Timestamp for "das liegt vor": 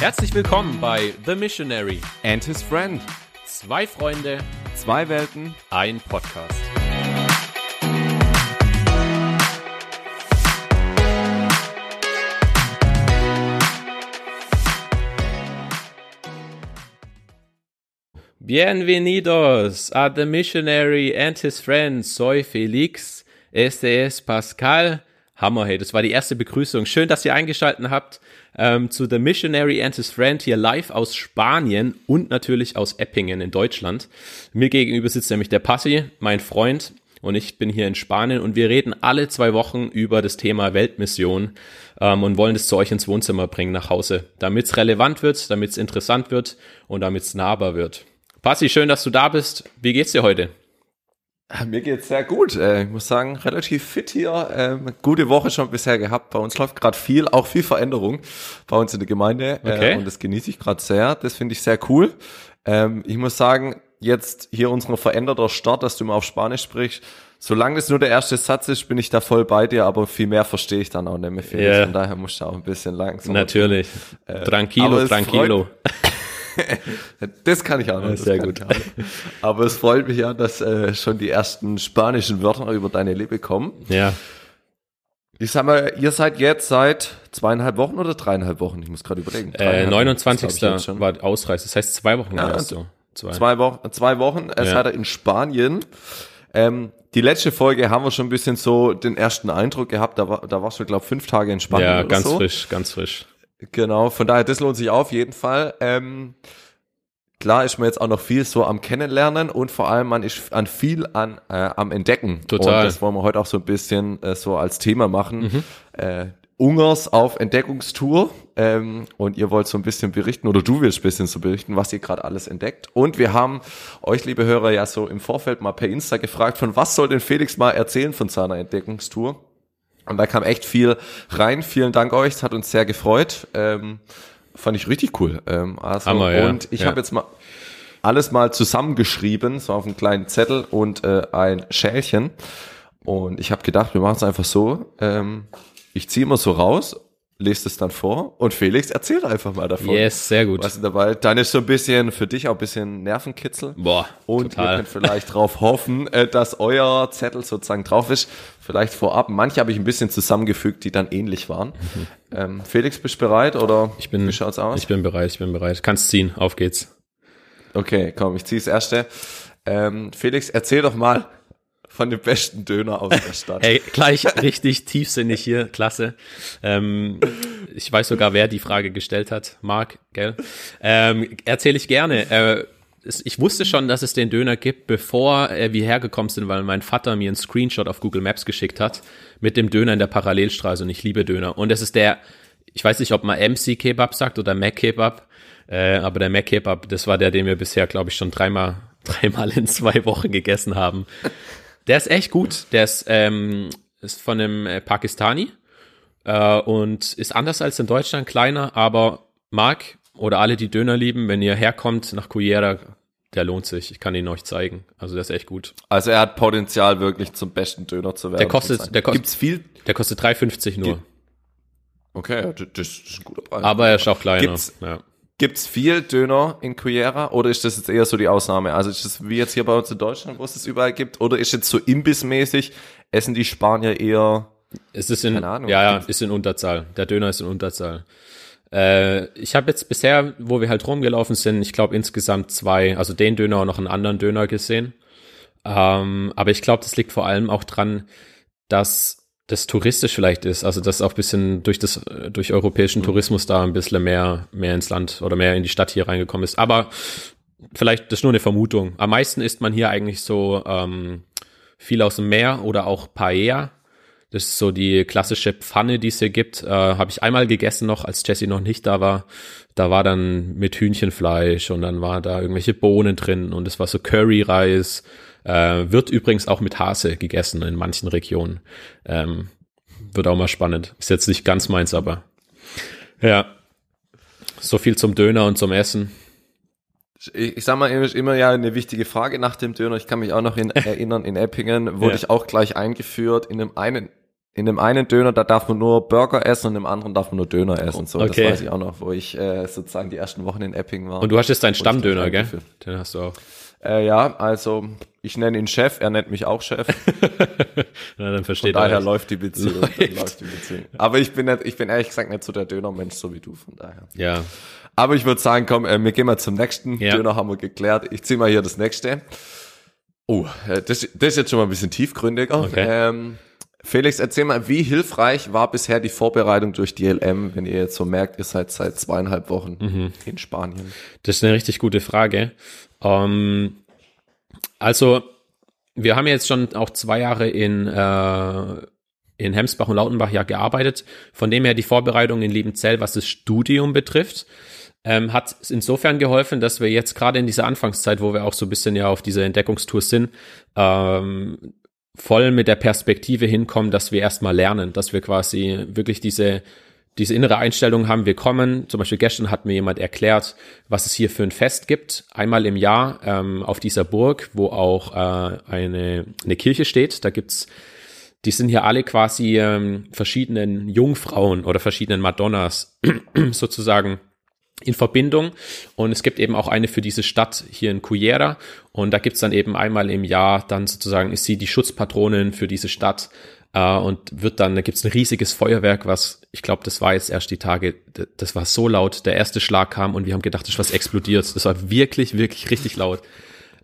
246.82-247.26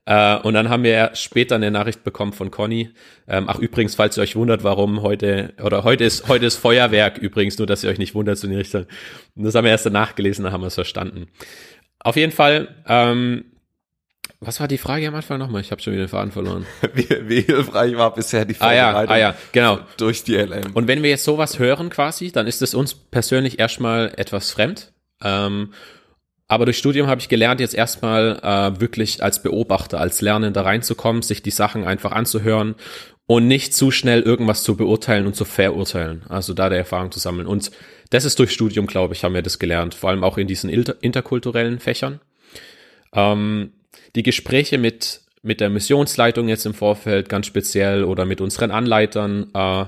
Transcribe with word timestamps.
Äh, 0.06 0.36
und 0.38 0.54
dann 0.54 0.68
haben 0.68 0.84
wir 0.84 1.10
später 1.14 1.56
eine 1.56 1.70
Nachricht 1.70 2.04
bekommen 2.04 2.32
von 2.32 2.50
Conny. 2.50 2.90
Ähm, 3.26 3.46
ach, 3.48 3.58
übrigens, 3.58 3.96
falls 3.96 4.16
ihr 4.16 4.22
euch 4.22 4.36
wundert, 4.36 4.62
warum 4.62 5.02
heute, 5.02 5.52
oder 5.62 5.84
heute 5.84 6.04
ist, 6.04 6.28
heute 6.28 6.46
ist 6.46 6.56
Feuerwerk 6.56 7.18
übrigens, 7.18 7.58
nur 7.58 7.66
dass 7.66 7.82
ihr 7.82 7.90
euch 7.90 7.98
nicht 7.98 8.14
wundert, 8.14 8.40
die 8.42 8.54
Richtung. 8.54 8.86
Und 9.34 9.44
das 9.44 9.54
haben 9.54 9.64
wir 9.64 9.72
erst 9.72 9.86
danach 9.86 10.14
gelesen, 10.14 10.44
dann 10.44 10.52
haben 10.52 10.62
wir 10.62 10.68
es 10.68 10.74
verstanden. 10.74 11.26
Auf 11.98 12.14
jeden 12.14 12.30
Fall, 12.30 12.68
ähm, 12.86 13.46
was 14.38 14.60
war 14.60 14.68
die 14.68 14.78
Frage 14.78 15.08
am 15.08 15.14
Anfang 15.14 15.38
nochmal? 15.38 15.60
Ich 15.60 15.72
habe 15.72 15.82
schon 15.82 15.92
wieder 15.92 16.04
den 16.04 16.08
Faden 16.08 16.30
verloren. 16.30 16.66
Wie, 16.94 17.08
wie 17.22 17.40
hilfreich 17.40 17.96
war 17.96 18.14
bisher 18.14 18.44
die 18.44 18.54
Ah 18.60 18.74
ja, 18.74 18.94
ah 18.94 19.16
ja, 19.16 19.34
genau. 19.50 19.80
durch 19.96 20.24
DLM? 20.24 20.72
Und 20.74 20.88
wenn 20.88 21.02
wir 21.02 21.10
jetzt 21.10 21.24
sowas 21.24 21.58
hören 21.58 21.90
quasi, 21.90 22.30
dann 22.30 22.46
ist 22.46 22.62
es 22.62 22.74
uns 22.74 22.94
persönlich 22.94 23.58
erstmal 23.58 24.12
etwas 24.16 24.52
fremd. 24.52 24.92
Ähm, 25.22 25.72
aber 26.48 26.64
durch 26.64 26.78
Studium 26.78 27.08
habe 27.08 27.20
ich 27.20 27.28
gelernt, 27.28 27.60
jetzt 27.60 27.74
erstmal 27.74 28.38
äh, 28.42 28.80
wirklich 28.80 29.22
als 29.22 29.42
Beobachter, 29.42 30.00
als 30.00 30.20
Lernender 30.20 30.64
reinzukommen, 30.64 31.22
sich 31.22 31.42
die 31.42 31.50
Sachen 31.50 31.84
einfach 31.84 32.12
anzuhören 32.12 32.76
und 33.26 33.48
nicht 33.48 33.74
zu 33.74 33.90
schnell 33.90 34.22
irgendwas 34.22 34.62
zu 34.62 34.76
beurteilen 34.76 35.26
und 35.26 35.34
zu 35.34 35.44
verurteilen. 35.44 36.22
Also 36.28 36.54
da 36.54 36.68
der 36.68 36.78
Erfahrung 36.78 37.10
zu 37.10 37.18
sammeln. 37.18 37.48
Und 37.48 37.72
das 38.10 38.24
ist 38.24 38.38
durch 38.38 38.52
Studium, 38.52 38.86
glaube 38.86 39.14
ich, 39.14 39.24
haben 39.24 39.34
wir 39.34 39.42
das 39.42 39.58
gelernt. 39.58 39.94
Vor 39.94 40.10
allem 40.10 40.22
auch 40.22 40.38
in 40.38 40.46
diesen 40.46 40.70
inter 40.70 40.94
interkulturellen 41.00 41.80
Fächern. 41.80 42.20
Ähm, 43.12 43.72
die 44.14 44.22
Gespräche 44.22 44.78
mit, 44.78 45.22
mit 45.42 45.60
der 45.60 45.70
Missionsleitung 45.70 46.48
jetzt 46.48 46.66
im 46.66 46.74
Vorfeld 46.74 47.28
ganz 47.28 47.46
speziell 47.46 48.04
oder 48.04 48.24
mit 48.24 48.40
unseren 48.40 48.70
Anleitern, 48.70 49.50
äh, 49.52 49.84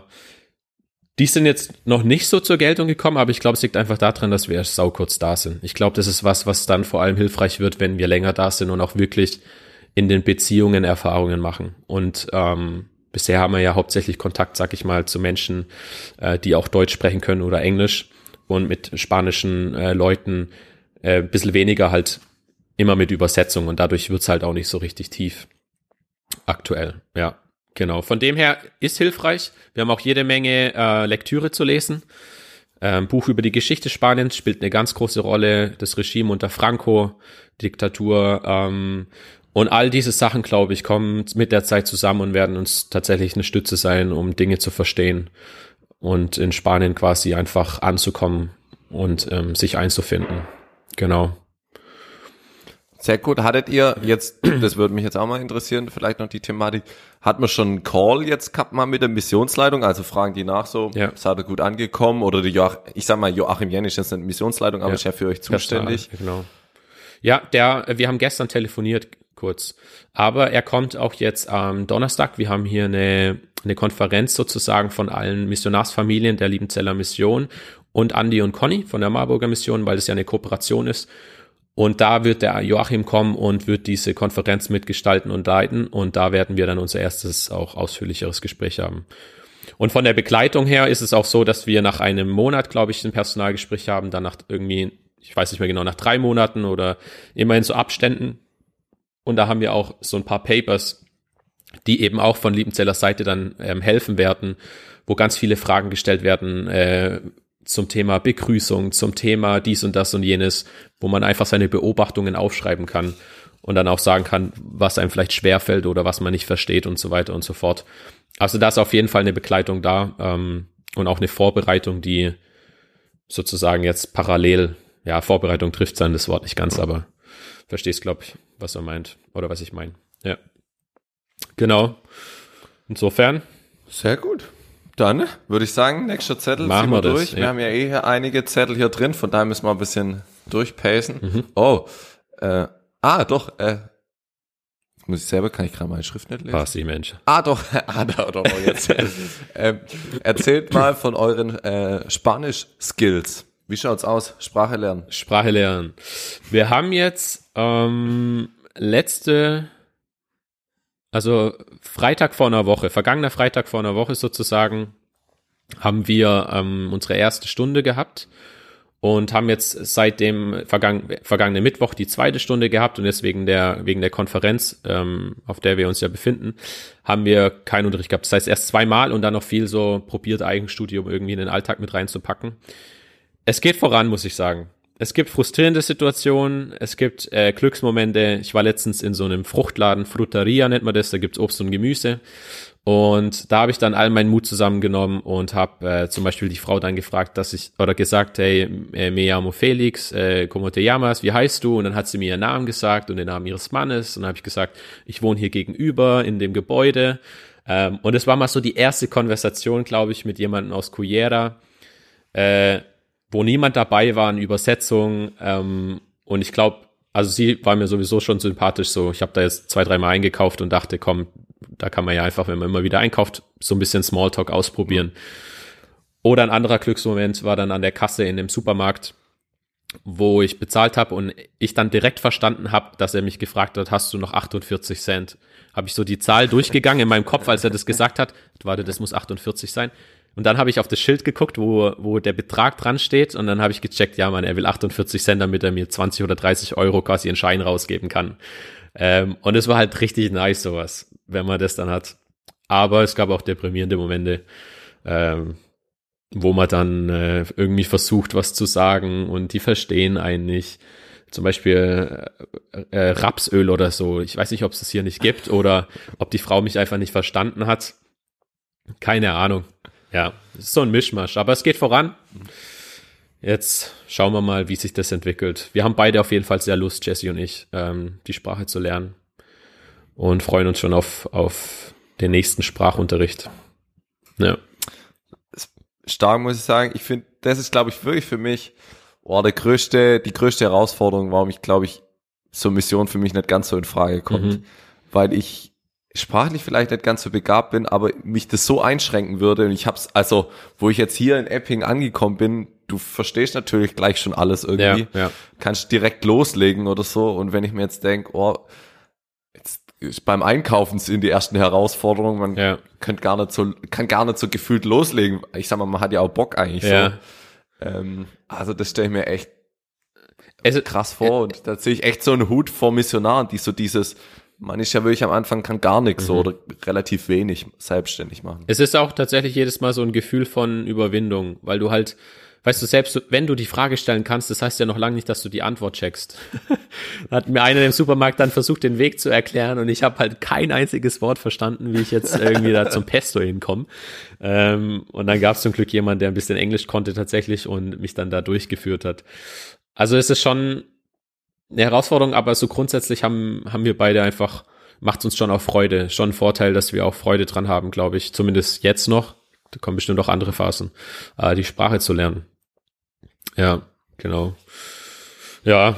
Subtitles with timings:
[1.18, 3.98] die sind jetzt noch nicht so zur Geltung gekommen, aber ich glaube, es liegt einfach
[3.98, 5.62] daran, dass wir erst sau kurz da sind.
[5.64, 8.50] Ich glaube, das ist was, was dann vor allem hilfreich wird, wenn wir länger da
[8.50, 9.40] sind und auch wirklich
[9.94, 11.74] in den Beziehungen Erfahrungen machen.
[11.88, 15.66] Und ähm, bisher haben wir ja hauptsächlich Kontakt, sag ich mal, zu Menschen,
[16.18, 18.10] äh, die auch Deutsch sprechen können oder Englisch
[18.46, 20.50] und mit spanischen äh, Leuten
[21.02, 22.20] äh, ein bisschen weniger halt
[22.76, 25.48] immer mit Übersetzung und dadurch wird's halt auch nicht so richtig tief
[26.46, 27.02] aktuell.
[27.16, 27.38] Ja,
[27.78, 28.02] genau.
[28.02, 29.52] Von dem her ist hilfreich.
[29.72, 32.02] Wir haben auch jede Menge äh, Lektüre zu lesen.
[32.80, 35.70] Ähm, Buch über die Geschichte Spaniens spielt eine ganz große Rolle.
[35.78, 37.12] Das Regime unter Franco,
[37.62, 39.06] Diktatur ähm,
[39.52, 43.34] und all diese Sachen, glaube ich, kommen mit der Zeit zusammen und werden uns tatsächlich
[43.34, 45.30] eine Stütze sein, um Dinge zu verstehen
[46.00, 48.50] und in Spanien quasi einfach anzukommen
[48.90, 50.42] und ähm, sich einzufinden.
[50.96, 51.36] Genau.
[53.00, 53.38] Sehr gut.
[53.40, 56.82] Hattet ihr jetzt, das würde mich jetzt auch mal interessieren, vielleicht noch die Thematik,
[57.20, 59.84] hat man schon einen Call jetzt gehabt mal mit der Missionsleitung?
[59.84, 61.12] Also fragen die nach so, Ja.
[61.14, 62.22] seid ihr gut angekommen?
[62.22, 64.94] Oder die Joach, ich sag mal, Joachim Jenisch ist nicht Missionsleitung, aber Ja.
[64.96, 66.08] ist ja für euch zuständig.
[66.10, 66.44] Personal, Genau.
[67.20, 69.74] Ja, der, wir haben gestern telefoniert kurz,
[70.12, 72.38] aber er kommt auch jetzt am Donnerstag.
[72.38, 77.48] Wir haben hier eine, eine Konferenz sozusagen von allen Missionarsfamilien der Liebenzeller Mission
[77.92, 81.08] und Andi und Conny von der Marburger Mission, weil es ja eine Kooperation ist.
[81.78, 85.86] Und da wird der Joachim kommen und wird diese Konferenz mitgestalten und leiten.
[85.86, 89.06] Und da werden wir dann unser erstes auch ausführlicheres Gespräch haben.
[89.76, 92.90] Und von der Begleitung her ist es auch so, dass wir nach einem Monat, glaube
[92.90, 96.64] ich, ein Personalgespräch haben, dann nach irgendwie, ich weiß nicht mehr genau, nach drei Monaten
[96.64, 96.96] oder
[97.36, 98.40] immerhin so Abständen.
[99.22, 101.06] Und da haben wir auch so ein paar Papers,
[101.86, 104.56] die eben auch von Liebenzellers Seite dann ähm, helfen werden,
[105.06, 107.20] wo ganz viele Fragen gestellt werden äh,
[107.68, 110.64] zum Thema Begrüßung, zum Thema dies und das und jenes,
[111.00, 113.14] wo man einfach seine Beobachtungen aufschreiben kann
[113.60, 116.98] und dann auch sagen kann, was einem vielleicht schwerfällt oder was man nicht versteht und
[116.98, 117.84] so weiter und so fort.
[118.38, 122.32] Also da ist auf jeden Fall eine Begleitung da ähm, und auch eine Vorbereitung, die
[123.28, 127.06] sozusagen jetzt parallel, ja, Vorbereitung trifft sein das Wort nicht ganz, aber
[127.66, 129.92] verstehst, glaube ich, was er meint oder was ich meine.
[130.24, 130.38] Ja.
[131.56, 131.96] Genau.
[132.88, 133.42] Insofern,
[133.90, 134.48] Sehr gut.
[134.98, 137.36] Dann würde ich sagen, nächster Zettel Machen ziehen wir wir das, durch.
[137.36, 137.48] Wir ja.
[137.48, 141.20] haben ja eh hier einige Zettel hier drin, von daher müssen wir ein bisschen durchpacen.
[141.20, 141.44] Mhm.
[141.54, 141.86] Oh,
[142.38, 142.66] äh,
[143.00, 143.78] ah, doch, äh,
[145.06, 146.52] muss ich selber, kann ich gerade meine Schrift nicht lesen?
[146.52, 147.14] Passi, Mensch.
[147.24, 148.92] Ah, doch, ah, da, doch, jetzt.
[149.54, 149.80] ähm,
[150.22, 153.46] erzählt mal von euren äh, Spanisch-Skills.
[153.68, 154.34] Wie schaut's aus?
[154.38, 155.04] Sprache lernen.
[155.10, 155.94] Sprache lernen.
[156.50, 159.68] Wir haben jetzt ähm, letzte,
[161.10, 164.94] also Freitag vor einer Woche, vergangener Freitag vor einer Woche sozusagen,
[165.80, 168.28] haben wir ähm, unsere erste Stunde gehabt
[169.00, 173.46] und haben jetzt seit dem vergangen, vergangenen Mittwoch die zweite Stunde gehabt und jetzt wegen
[173.46, 176.54] der, wegen der Konferenz, ähm, auf der wir uns ja befinden,
[177.04, 178.26] haben wir keinen Unterricht gehabt.
[178.26, 181.78] Das heißt erst zweimal und dann noch viel so probiert Eigenstudium irgendwie in den Alltag
[181.80, 182.56] mit reinzupacken.
[183.44, 184.68] Es geht voran, muss ich sagen.
[185.00, 188.38] Es gibt frustrierende Situationen, es gibt äh, Glücksmomente.
[188.40, 191.70] Ich war letztens in so einem Fruchtladen, Frutaria nennt man das, da gibt's Obst und
[191.70, 192.18] Gemüse.
[192.82, 196.56] Und da habe ich dann all meinen Mut zusammengenommen und habe äh, zum Beispiel die
[196.56, 198.62] Frau dann gefragt, dass ich, oder gesagt, hey,
[198.92, 201.78] äh, me llamo Felix, äh, como te llamas, wie heißt du?
[201.78, 204.16] Und dann hat sie mir ihren Namen gesagt und den Namen ihres Mannes.
[204.16, 204.76] Und dann habe ich gesagt,
[205.06, 207.20] ich wohne hier gegenüber in dem Gebäude.
[207.66, 211.56] Ähm, und es war mal so die erste Konversation, glaube ich, mit jemandem aus Cuyera,
[212.32, 212.80] äh,
[213.30, 215.32] wo niemand dabei war, eine Übersetzung.
[215.40, 219.10] Ähm, und ich glaube, also sie war mir sowieso schon sympathisch so.
[219.10, 221.26] Ich habe da jetzt zwei, dreimal eingekauft und dachte, komm,
[221.60, 225.12] da kann man ja einfach, wenn man immer wieder einkauft, so ein bisschen Smalltalk ausprobieren.
[226.22, 229.14] Oder ein anderer Glücksmoment war dann an der Kasse in dem Supermarkt,
[230.04, 233.90] wo ich bezahlt habe und ich dann direkt verstanden habe, dass er mich gefragt hat,
[233.90, 235.38] hast du noch 48 Cent?
[235.72, 238.34] Habe ich so die Zahl durchgegangen in meinem Kopf, als er das gesagt hat.
[238.64, 239.90] Warte, das muss 48 sein.
[240.38, 243.34] Und dann habe ich auf das Schild geguckt, wo, wo der Betrag dran steht.
[243.34, 246.22] Und dann habe ich gecheckt, ja, man, er will 48 Cent, damit er mir 20
[246.22, 248.36] oder 30 Euro quasi in Schein rausgeben kann.
[248.94, 252.18] Ähm, und es war halt richtig nice, sowas, wenn man das dann hat.
[252.68, 254.44] Aber es gab auch deprimierende Momente,
[255.04, 255.56] ähm,
[256.32, 260.80] wo man dann äh, irgendwie versucht, was zu sagen und die verstehen einen nicht.
[261.32, 262.28] Zum Beispiel
[262.70, 264.20] äh, äh, Rapsöl oder so.
[264.20, 266.96] Ich weiß nicht, ob es das hier nicht gibt oder ob die Frau mich einfach
[266.96, 267.94] nicht verstanden hat.
[269.00, 269.64] Keine Ahnung.
[270.12, 272.14] Ja, es ist so ein Mischmasch, aber es geht voran.
[273.40, 275.70] Jetzt schauen wir mal, wie sich das entwickelt.
[275.72, 278.78] Wir haben beide auf jeden Fall sehr Lust, Jesse und ich, ähm, die Sprache zu
[278.78, 279.14] lernen
[280.16, 283.48] und freuen uns schon auf, auf den nächsten Sprachunterricht.
[284.38, 284.58] Ja.
[286.06, 286.92] Stark muss ich sagen.
[286.94, 288.74] Ich finde, das ist, glaube ich, wirklich für mich
[289.28, 292.02] oh, der größte, die größte Herausforderung, warum ich, glaube ich,
[292.50, 294.44] so Mission für mich nicht ganz so in Frage kommt.
[294.44, 294.64] Mhm.
[295.12, 295.72] Weil ich
[296.20, 299.66] sprachlich vielleicht nicht ganz so begabt bin, aber mich das so einschränken würde.
[299.66, 303.96] Und ich hab's, also, wo ich jetzt hier in Epping angekommen bin, du verstehst natürlich
[303.96, 305.06] gleich schon alles irgendwie.
[305.12, 305.30] Ja, ja.
[305.58, 307.30] Kannst direkt loslegen oder so.
[307.30, 308.56] Und wenn ich mir jetzt denk, oh,
[309.54, 312.78] jetzt ist beim Einkaufen sind die ersten Herausforderungen, man ja.
[313.00, 315.40] kann gar nicht so, kann gar nicht so gefühlt loslegen.
[315.54, 317.10] Ich sag mal, man hat ja auch Bock eigentlich ja.
[317.10, 317.16] so.
[317.80, 319.50] Ähm, also das stelle ich mir echt
[320.64, 321.40] also, krass vor.
[321.40, 324.16] Äh, und da sehe ich echt so einen Hut vor Missionaren, die so dieses,
[324.58, 326.34] man ist ja wirklich am Anfang kann gar nichts mhm.
[326.34, 328.64] oder relativ wenig selbstständig machen.
[328.66, 332.16] Es ist auch tatsächlich jedes Mal so ein Gefühl von Überwindung, weil du halt,
[332.64, 335.28] weißt du, selbst wenn du die Frage stellen kannst, das heißt ja noch lange nicht,
[335.28, 336.38] dass du die Antwort checkst.
[337.30, 340.40] hat mir einer im Supermarkt dann versucht, den Weg zu erklären und ich habe halt
[340.40, 343.86] kein einziges Wort verstanden, wie ich jetzt irgendwie da zum Pesto hinkomme.
[344.40, 348.00] Ähm, und dann gab es zum Glück jemand, der ein bisschen Englisch konnte tatsächlich und
[348.00, 349.22] mich dann da durchgeführt hat.
[349.94, 350.84] Also es ist schon
[351.70, 354.64] eine Herausforderung, aber so grundsätzlich haben, haben wir beide einfach,
[355.00, 356.10] macht uns schon auch Freude.
[356.10, 358.32] Schon ein Vorteil, dass wir auch Freude dran haben, glaube ich.
[358.32, 359.34] Zumindest jetzt noch.
[359.70, 360.92] Da kommen bestimmt auch andere Phasen,
[361.36, 362.46] äh, die Sprache zu lernen.
[363.56, 363.82] Ja,
[364.16, 364.54] genau.
[365.62, 365.96] Ja.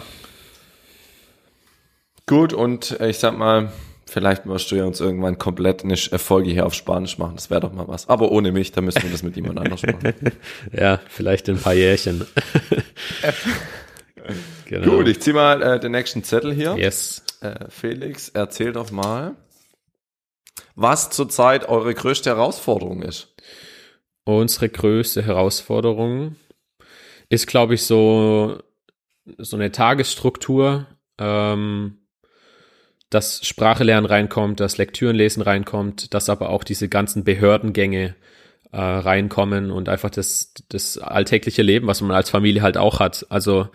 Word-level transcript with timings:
Gut, 2.27 2.53
und 2.53 2.99
ich 3.01 3.19
sag 3.19 3.39
mal, 3.39 3.73
vielleicht 4.07 4.47
musst 4.47 4.71
du 4.71 4.77
ja 4.77 4.85
uns 4.85 5.01
irgendwann 5.01 5.39
komplett 5.39 5.85
eine 5.85 5.97
Folge 5.97 6.51
hier 6.51 6.67
auf 6.67 6.75
Spanisch 6.75 7.19
machen. 7.19 7.37
Das 7.37 7.51
wäre 7.51 7.61
doch 7.61 7.73
mal 7.73 7.87
was. 7.87 8.09
Aber 8.09 8.33
ohne 8.33 8.51
mich, 8.51 8.73
da 8.73 8.81
müssen 8.81 9.03
wir 9.03 9.11
das 9.11 9.23
mit 9.23 9.37
jemand 9.37 9.59
anders 9.59 9.83
machen. 9.83 10.15
ja, 10.73 11.01
vielleicht 11.09 11.49
in 11.49 11.57
ein 11.57 11.63
paar 11.63 11.75
Jährchen. 11.75 12.27
Genau. 14.67 14.99
Gut, 14.99 15.09
ich 15.09 15.21
zieh 15.21 15.33
mal 15.33 15.63
äh, 15.63 15.81
den 15.81 15.93
nächsten 15.93 16.25
Zettel 16.25 16.53
hier. 16.53 16.77
Yes. 16.77 17.23
Äh, 17.41 17.69
Felix, 17.69 18.29
erzähl 18.29 18.73
doch 18.73 18.91
mal, 18.91 19.37
was 20.75 21.11
zurzeit 21.11 21.69
eure 21.69 21.95
größte 21.95 22.31
Herausforderung 22.31 23.03
ist. 23.03 23.35
Unsere 24.25 24.69
größte 24.69 25.23
Herausforderung 25.23 26.37
ist, 27.29 27.47
glaube 27.47 27.75
ich, 27.75 27.85
so, 27.85 28.59
so 29.39 29.57
eine 29.57 29.73
Tagesstruktur, 29.73 30.87
ähm, 31.19 31.99
dass 33.09 33.45
Sprache 33.45 33.83
lernen 33.85 34.07
reinkommt, 34.07 34.61
dass 34.61 34.79
Lektürenlesen 34.79 35.43
reinkommt, 35.43 36.15
dass 36.15 36.29
aber 36.29 36.51
auch 36.51 36.63
diese 36.63 36.89
ganzen 36.89 37.25
Behördengänge 37.25 38.15
äh, 38.73 38.81
reinkommen 38.81 39.71
und 39.73 39.89
einfach 39.89 40.11
das, 40.11 40.55
das 40.69 40.97
alltägliche 40.99 41.63
Leben, 41.63 41.89
was 41.89 42.01
man 42.01 42.13
als 42.13 42.31
Familie 42.31 42.63
halt 42.63 42.77
auch 42.77 43.01
hat. 43.01 43.27
Also 43.29 43.69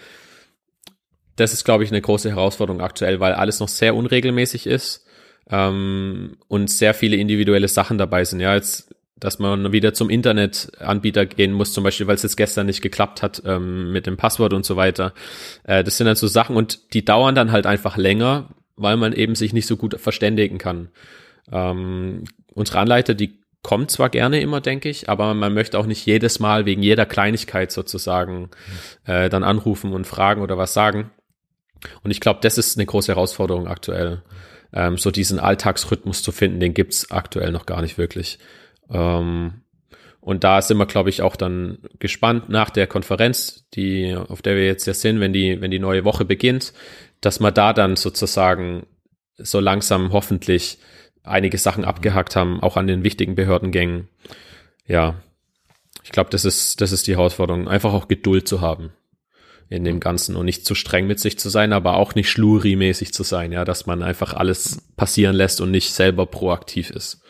das 1.35 1.53
ist, 1.53 1.65
glaube 1.65 1.83
ich, 1.83 1.91
eine 1.91 2.01
große 2.01 2.29
Herausforderung 2.29 2.81
aktuell, 2.81 3.19
weil 3.19 3.33
alles 3.33 3.59
noch 3.59 3.67
sehr 3.67 3.95
unregelmäßig 3.95 4.67
ist 4.67 5.05
ähm, 5.49 6.37
und 6.47 6.69
sehr 6.69 6.93
viele 6.93 7.17
individuelle 7.17 7.67
Sachen 7.67 7.97
dabei 7.97 8.23
sind. 8.23 8.39
Ja, 8.39 8.55
jetzt, 8.55 8.95
dass 9.17 9.39
man 9.39 9.71
wieder 9.71 9.93
zum 9.93 10.09
Internetanbieter 10.09 11.25
gehen 11.25 11.53
muss, 11.53 11.73
zum 11.73 11.83
Beispiel, 11.83 12.07
weil 12.07 12.15
es 12.15 12.23
jetzt 12.23 12.37
gestern 12.37 12.67
nicht 12.67 12.81
geklappt 12.81 13.21
hat 13.21 13.41
ähm, 13.45 13.91
mit 13.91 14.07
dem 14.07 14.17
Passwort 14.17 14.53
und 14.53 14.65
so 14.65 14.75
weiter. 14.75 15.13
Äh, 15.63 15.83
das 15.83 15.97
sind 15.97 16.07
dann 16.07 16.15
so 16.15 16.27
Sachen 16.27 16.55
und 16.55 16.93
die 16.93 17.03
dauern 17.03 17.35
dann 17.35 17.51
halt 17.51 17.65
einfach 17.65 17.97
länger, 17.97 18.49
weil 18.75 18.97
man 18.97 19.13
eben 19.13 19.35
sich 19.35 19.53
nicht 19.53 19.67
so 19.67 19.77
gut 19.77 19.99
verständigen 19.99 20.57
kann. 20.57 20.89
Ähm, 21.51 22.23
unsere 22.53 22.79
Anleiter, 22.79 23.13
die 23.13 23.39
kommt 23.65 23.89
zwar 23.89 24.09
gerne 24.09 24.41
immer, 24.41 24.61
denke 24.61 24.89
ich, 24.89 25.09
aber 25.09 25.33
man 25.33 25.53
möchte 25.53 25.79
auch 25.79 25.87
nicht 25.87 26.05
jedes 26.05 26.39
Mal 26.39 26.65
wegen 26.65 26.83
jeder 26.83 27.07
Kleinigkeit 27.07 27.71
sozusagen 27.71 28.51
äh, 29.05 29.27
dann 29.27 29.43
anrufen 29.43 29.91
und 29.91 30.05
fragen 30.05 30.41
oder 30.41 30.55
was 30.57 30.73
sagen. 30.73 31.09
Und 32.03 32.11
ich 32.11 32.19
glaube, 32.19 32.39
das 32.41 32.57
ist 32.57 32.77
eine 32.77 32.85
große 32.85 33.11
Herausforderung 33.13 33.67
aktuell. 33.67 34.21
ähm, 34.73 34.97
so 34.97 35.09
diesen 35.09 35.39
Alltagsrhythmus 35.39 36.21
zu 36.21 36.31
finden, 36.31 36.59
den 36.59 36.73
gibt's 36.73 37.09
aktuell 37.11 37.51
noch 37.51 37.65
gar 37.65 37.81
nicht 37.81 37.97
wirklich. 37.97 38.39
Ähm, 38.89 39.61
und 40.19 40.43
da 40.43 40.61
sind 40.61 40.77
wir, 40.77 40.85
glaube 40.85 41.09
ich, 41.09 41.21
auch 41.21 41.35
dann 41.35 41.77
gespannt 41.99 42.49
nach 42.49 42.69
der 42.71 42.87
Konferenz, 42.87 43.67
die, 43.73 44.15
auf 44.15 44.41
der 44.41 44.55
wir 44.55 44.65
jetzt 44.65 44.85
ja 44.85 44.93
sind, 44.93 45.19
wenn 45.19 45.33
die, 45.33 45.61
wenn 45.61 45.71
die 45.71 45.79
neue 45.79 46.03
Woche 46.03 46.25
beginnt, 46.25 46.73
dass 47.21 47.39
wir 47.39 47.51
da 47.51 47.73
dann 47.73 47.95
sozusagen 47.95 48.85
so 49.37 49.59
langsam 49.59 50.11
hoffentlich 50.11 50.79
einige 51.23 51.57
Sachen 51.57 51.85
abgehackt 51.85 52.35
haben, 52.35 52.61
auch 52.61 52.75
an 52.75 52.87
den 52.87 53.03
wichtigen 53.03 53.35
Behördengängen. 53.35 54.09
Ja, 54.87 55.15
ich 56.03 56.11
glaube, 56.11 56.29
das 56.31 56.43
ist, 56.43 56.81
das 56.81 56.91
ist 56.91 57.07
die 57.07 57.15
Herausforderung, 57.15 57.67
einfach 57.67 57.93
auch 57.93 58.07
Geduld 58.07 58.47
zu 58.47 58.61
haben 58.61 58.91
in 59.69 59.83
dem 59.83 59.99
Ganzen 59.99 60.35
und 60.35 60.45
nicht 60.45 60.65
zu 60.65 60.75
streng 60.75 61.07
mit 61.07 61.19
sich 61.19 61.39
zu 61.39 61.49
sein, 61.49 61.73
aber 61.73 61.95
auch 61.97 62.13
nicht 62.15 62.29
schluri-mäßig 62.29 63.11
zu 63.13 63.23
sein, 63.23 63.51
ja, 63.51 63.65
dass 63.65 63.85
man 63.85 64.03
einfach 64.03 64.33
alles 64.33 64.81
passieren 64.95 65.35
lässt 65.35 65.59
und 65.61 65.71
nicht 65.71 65.91
selber 65.93 66.25
proaktiv 66.27 66.91
ist. 66.91 67.21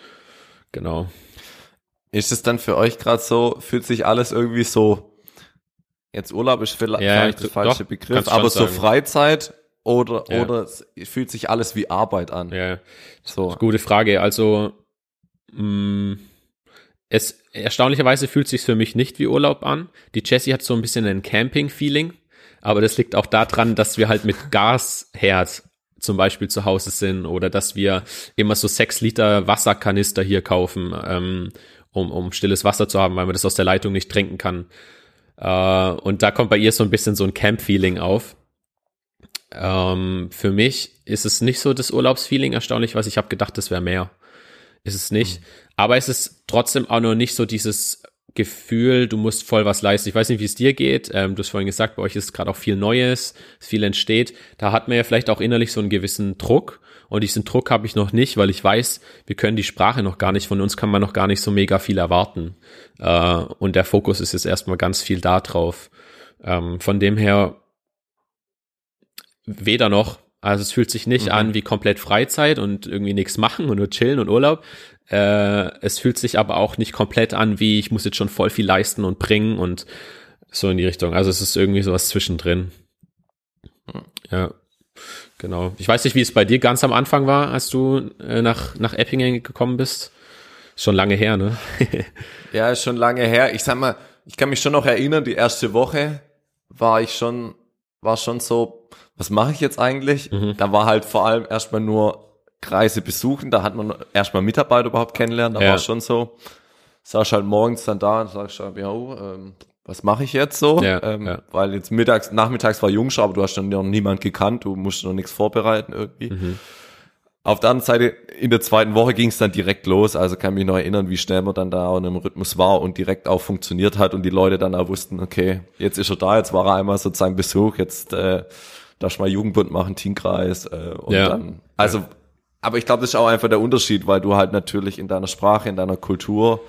Genau. 0.71 1.09
Ist 2.11 2.31
es 2.31 2.41
dann 2.43 2.59
für 2.59 2.75
euch 2.77 2.97
gerade 2.97 3.21
so, 3.21 3.57
fühlt 3.59 3.85
sich 3.85 4.05
alles 4.05 4.31
irgendwie 4.31 4.63
so, 4.63 5.17
jetzt 6.13 6.33
Urlaub 6.33 6.61
ist 6.61 6.71
vielleicht 6.73 7.03
Ja, 7.03 7.31
der 7.31 7.49
falsche 7.49 7.83
doch, 7.83 7.89
Begriff, 7.89 8.27
aber 8.27 8.49
so 8.49 8.61
sagen. 8.65 8.73
Freizeit 8.73 9.53
oder, 9.83 10.25
Ja. 10.29 10.43
oder 10.43 10.67
fühlt 11.03 11.31
sich 11.31 11.49
alles 11.49 11.75
wie 11.75 11.89
Arbeit 11.89 12.31
an? 12.31 12.49
Ja, 12.51 12.79
So. 13.23 13.55
gute 13.59 13.79
Frage. 13.79 14.21
Also, 14.21 14.73
mh, 15.53 16.17
es 17.09 17.39
erstaunlicherweise 17.53 18.27
fühlt 18.27 18.47
sich 18.47 18.61
für 18.63 18.75
mich 18.75 18.95
nicht 18.95 19.19
wie 19.19 19.27
Urlaub 19.27 19.63
an. 19.63 19.89
Die 20.15 20.23
Jessie 20.25 20.53
hat 20.53 20.63
so 20.63 20.73
ein 20.73 20.81
bisschen 20.81 21.05
ein 21.05 21.21
Camping-Feeling, 21.21 22.13
aber 22.65 22.81
das 22.81 22.97
liegt 22.97 23.13
auch 23.13 23.27
daran, 23.27 23.75
dass 23.75 23.99
wir 23.99 24.07
halt 24.07 24.25
mit 24.25 24.51
Gasherd 24.51 25.61
zum 25.99 26.17
Beispiel 26.17 26.47
zu 26.47 26.65
Hause 26.65 26.89
sind 26.89 27.27
oder 27.27 27.51
dass 27.51 27.75
wir 27.75 28.03
immer 28.35 28.55
so 28.55 28.67
sechs 28.67 29.01
Liter 29.01 29.45
Wasserkanister 29.45 30.23
hier 30.23 30.41
kaufen, 30.41 30.95
ähm, 31.05 31.51
um, 31.91 32.11
um 32.11 32.31
stilles 32.31 32.63
Wasser 32.63 32.89
zu 32.89 32.99
haben, 32.99 33.15
weil 33.17 33.27
man 33.27 33.33
das 33.33 33.45
aus 33.45 33.53
der 33.53 33.65
Leitung 33.65 33.93
nicht 33.93 34.09
trinken 34.09 34.39
kann. 34.39 34.65
Äh, 35.37 35.91
und 35.91 36.23
da 36.23 36.31
kommt 36.31 36.49
bei 36.49 36.57
ihr 36.57 36.71
so 36.71 36.83
ein 36.83 36.89
bisschen 36.89 37.15
so 37.15 37.23
ein 37.23 37.35
Camp-Feeling 37.35 37.99
auf. 37.99 38.35
Ähm, 39.51 40.29
für 40.31 40.49
mich 40.49 41.05
ist 41.05 41.27
es 41.27 41.41
nicht 41.41 41.59
so 41.59 41.75
das 41.75 41.91
Urlaubsfeeling 41.91 42.53
erstaunlich, 42.53 42.95
was 42.95 43.05
ich 43.05 43.17
habe 43.17 43.27
gedacht, 43.27 43.59
das 43.59 43.69
wäre 43.69 43.81
mehr. 43.81 44.09
Ist 44.83 44.95
es 44.95 45.11
nicht. 45.11 45.39
Aber 45.75 45.97
es 45.97 46.09
ist 46.09 46.45
trotzdem 46.47 46.89
auch 46.89 46.99
noch 46.99 47.13
nicht 47.13 47.35
so 47.35 47.45
dieses 47.45 48.01
Gefühl, 48.35 49.07
du 49.07 49.17
musst 49.17 49.43
voll 49.43 49.65
was 49.65 49.81
leisten. 49.81 50.09
Ich 50.09 50.15
weiß 50.15 50.29
nicht, 50.29 50.39
wie 50.39 50.45
es 50.45 50.55
dir 50.55 50.73
geht. 50.73 51.09
Ähm, 51.13 51.35
du 51.35 51.39
hast 51.39 51.49
vorhin 51.49 51.65
gesagt, 51.65 51.95
bei 51.95 52.03
euch 52.03 52.15
ist 52.15 52.33
gerade 52.33 52.51
auch 52.51 52.55
viel 52.55 52.75
Neues, 52.75 53.33
viel 53.59 53.83
entsteht. 53.83 54.33
Da 54.57 54.71
hat 54.71 54.87
man 54.87 54.97
ja 54.97 55.03
vielleicht 55.03 55.29
auch 55.29 55.41
innerlich 55.41 55.71
so 55.71 55.79
einen 55.79 55.89
gewissen 55.89 56.37
Druck. 56.37 56.81
Und 57.07 57.23
diesen 57.23 57.45
Druck 57.45 57.71
habe 57.71 57.85
ich 57.85 57.95
noch 57.95 58.13
nicht, 58.13 58.35
weil 58.35 58.49
ich 58.49 58.63
weiß, 58.63 58.99
wir 59.25 59.35
können 59.35 59.55
die 59.55 59.63
Sprache 59.63 60.03
noch 60.03 60.17
gar 60.17 60.31
nicht, 60.31 60.47
von 60.47 60.59
uns 60.59 60.75
kann 60.75 60.89
man 60.89 61.01
noch 61.01 61.13
gar 61.13 61.27
nicht 61.27 61.39
so 61.39 61.51
mega 61.51 61.79
viel 61.79 61.97
erwarten. 61.97 62.55
Äh, 62.99 63.35
und 63.59 63.75
der 63.75 63.85
Fokus 63.85 64.19
ist 64.21 64.33
jetzt 64.33 64.45
erstmal 64.45 64.77
ganz 64.77 65.01
viel 65.01 65.21
da 65.21 65.39
drauf. 65.39 65.89
Ähm, 66.43 66.79
von 66.79 66.99
dem 66.99 67.17
her 67.17 67.55
weder 69.45 69.89
noch. 69.89 70.19
Also 70.41 70.61
es 70.61 70.71
fühlt 70.71 70.91
sich 70.91 71.07
nicht 71.07 71.27
Mhm. 71.27 71.31
an 71.31 71.53
wie 71.53 71.61
komplett 71.61 71.99
Freizeit 71.99 72.59
und 72.59 72.85
irgendwie 72.85 73.13
nichts 73.13 73.37
machen 73.37 73.69
und 73.69 73.77
nur 73.77 73.89
chillen 73.89 74.19
und 74.19 74.29
Urlaub. 74.29 74.63
Äh, 75.09 75.79
es 75.81 75.99
fühlt 75.99 76.17
sich 76.17 76.39
aber 76.39 76.57
auch 76.57 76.77
nicht 76.77 76.91
komplett 76.91 77.33
an 77.33 77.59
wie 77.59 77.77
ich 77.77 77.91
muss 77.91 78.05
jetzt 78.05 78.17
schon 78.17 78.29
voll 78.29 78.49
viel 78.49 78.65
leisten 78.65 79.05
und 79.05 79.19
bringen 79.19 79.59
und 79.59 79.85
so 80.49 80.69
in 80.69 80.77
die 80.77 80.85
Richtung. 80.85 81.13
Also 81.13 81.29
es 81.29 81.41
ist 81.41 81.55
irgendwie 81.55 81.83
sowas 81.83 82.07
zwischendrin. 82.07 82.71
Ja, 84.31 84.51
genau. 85.37 85.73
Ich 85.77 85.87
weiß 85.87 86.03
nicht, 86.03 86.15
wie 86.15 86.21
es 86.21 86.33
bei 86.33 86.45
dir 86.45 86.59
ganz 86.59 86.83
am 86.83 86.93
Anfang 86.93 87.27
war, 87.27 87.51
als 87.51 87.69
du 87.69 88.09
äh, 88.19 88.41
nach, 88.41 88.75
nach 88.75 88.93
Eppingen 88.93 89.43
gekommen 89.43 89.77
bist. 89.77 90.11
Ist 90.75 90.83
schon 90.83 90.95
lange 90.95 91.15
her, 91.15 91.37
ne? 91.37 91.57
Ja, 92.53 92.69
ist 92.69 92.83
schon 92.83 92.95
lange 92.95 93.25
her. 93.27 93.53
Ich 93.53 93.63
sag 93.63 93.77
mal, 93.77 93.97
ich 94.25 94.37
kann 94.37 94.49
mich 94.49 94.61
schon 94.61 94.71
noch 94.71 94.85
erinnern, 94.85 95.23
die 95.23 95.33
erste 95.33 95.73
Woche 95.73 96.21
war 96.69 97.01
ich 97.01 97.15
schon, 97.15 97.53
war 98.01 98.17
schon 98.17 98.39
so, 98.39 98.89
was 99.17 99.29
mache 99.29 99.51
ich 99.51 99.59
jetzt 99.59 99.77
eigentlich? 99.77 100.31
Mhm. 100.31 100.55
Da 100.57 100.71
war 100.71 100.85
halt 100.85 101.05
vor 101.05 101.25
allem 101.25 101.45
erstmal 101.49 101.81
nur 101.81 102.24
Kreise 102.61 103.01
besuchen, 103.01 103.51
da 103.51 103.61
hat 103.61 103.75
man 103.75 103.93
erstmal 104.13 104.41
Mitarbeiter 104.41 104.87
überhaupt 104.87 105.15
kennenlernen, 105.15 105.55
da 105.55 105.61
Ja. 105.61 105.69
war 105.69 105.75
es 105.75 105.83
schon 105.85 106.01
so, 106.01 106.37
saß 107.03 107.31
halt 107.33 107.45
morgens 107.45 107.85
dann 107.85 107.99
da 107.99 108.21
und 108.21 108.29
sagst 108.31 108.59
halt, 108.59 108.77
ja, 108.77 108.91
ähm, 108.91 109.53
was 109.83 110.01
mache 110.01 110.23
ich 110.23 110.33
jetzt 110.33 110.57
so? 110.57 110.81
Ja, 110.81 111.01
ähm, 111.03 111.27
ja. 111.27 111.39
Weil 111.51 111.73
jetzt 111.75 111.91
mittags, 111.91 112.31
nachmittags 112.31 112.81
war 112.81 112.89
Jungschau, 112.89 113.23
aber 113.25 113.33
du 113.33 113.43
hast 113.43 113.55
dann 113.55 113.69
noch 113.69 113.83
niemand 113.83 114.19
gekannt, 114.21 114.65
du 114.65 114.75
musst 114.75 115.03
noch 115.03 115.13
nichts 115.13 115.31
vorbereiten 115.31 115.93
irgendwie. 115.93 116.31
Mhm. 116.31 116.59
Auf 117.43 117.59
der 117.59 117.69
anderen 117.69 117.85
Seite, 117.85 118.05
in 118.39 118.49
der 118.49 118.59
zweiten 118.61 118.95
Woche 118.95 119.13
ging 119.13 119.29
es 119.29 119.37
dann 119.37 119.51
direkt 119.51 119.85
los. 119.85 120.15
Also 120.15 120.35
kann 120.35 120.55
mich 120.55 120.65
noch 120.65 120.77
erinnern, 120.77 121.11
wie 121.11 121.17
schnell 121.17 121.43
man 121.43 121.53
dann 121.53 121.69
da 121.69 121.89
auch 121.89 121.97
in 121.99 122.05
einem 122.07 122.15
Rhythmus 122.15 122.57
war 122.57 122.81
und 122.81 122.97
direkt 122.97 123.27
auch 123.27 123.39
funktioniert 123.41 123.99
hat 123.99 124.15
und 124.15 124.23
die 124.23 124.31
Leute 124.31 124.57
dann 124.57 124.73
auch 124.73 124.87
wussten, 124.87 125.19
okay, 125.19 125.61
jetzt 125.77 125.99
ist 125.99 126.09
er 126.09 126.15
da, 126.15 126.37
jetzt 126.37 126.53
war 126.53 126.65
er 126.65 126.73
einmal 126.73 126.97
sozusagen 126.97 127.35
Besuch, 127.35 127.77
jetzt 127.77 128.13
äh, 128.13 128.43
darfst 128.97 129.19
du 129.19 129.21
mal 129.21 129.29
Jugendbund 129.29 129.69
machen, 129.69 129.95
Teamkreis 129.95 130.65
äh, 130.65 130.95
und 130.97 131.13
Ja. 131.13 131.29
dann, 131.29 131.61
also, 131.77 132.01
aber 132.65 132.77
ich 132.77 132.85
glaube, 132.85 133.01
das 133.01 133.11
ist 133.11 133.15
auch 133.15 133.27
einfach 133.27 133.47
der 133.47 133.59
Unterschied, 133.59 134.07
weil 134.07 134.21
du 134.21 134.35
halt 134.35 134.51
natürlich 134.51 134.97
in 134.97 135.07
deiner 135.07 135.27
Sprache, 135.27 135.69
in 135.69 135.75
deiner 135.75 135.97
Kultur 135.97 136.61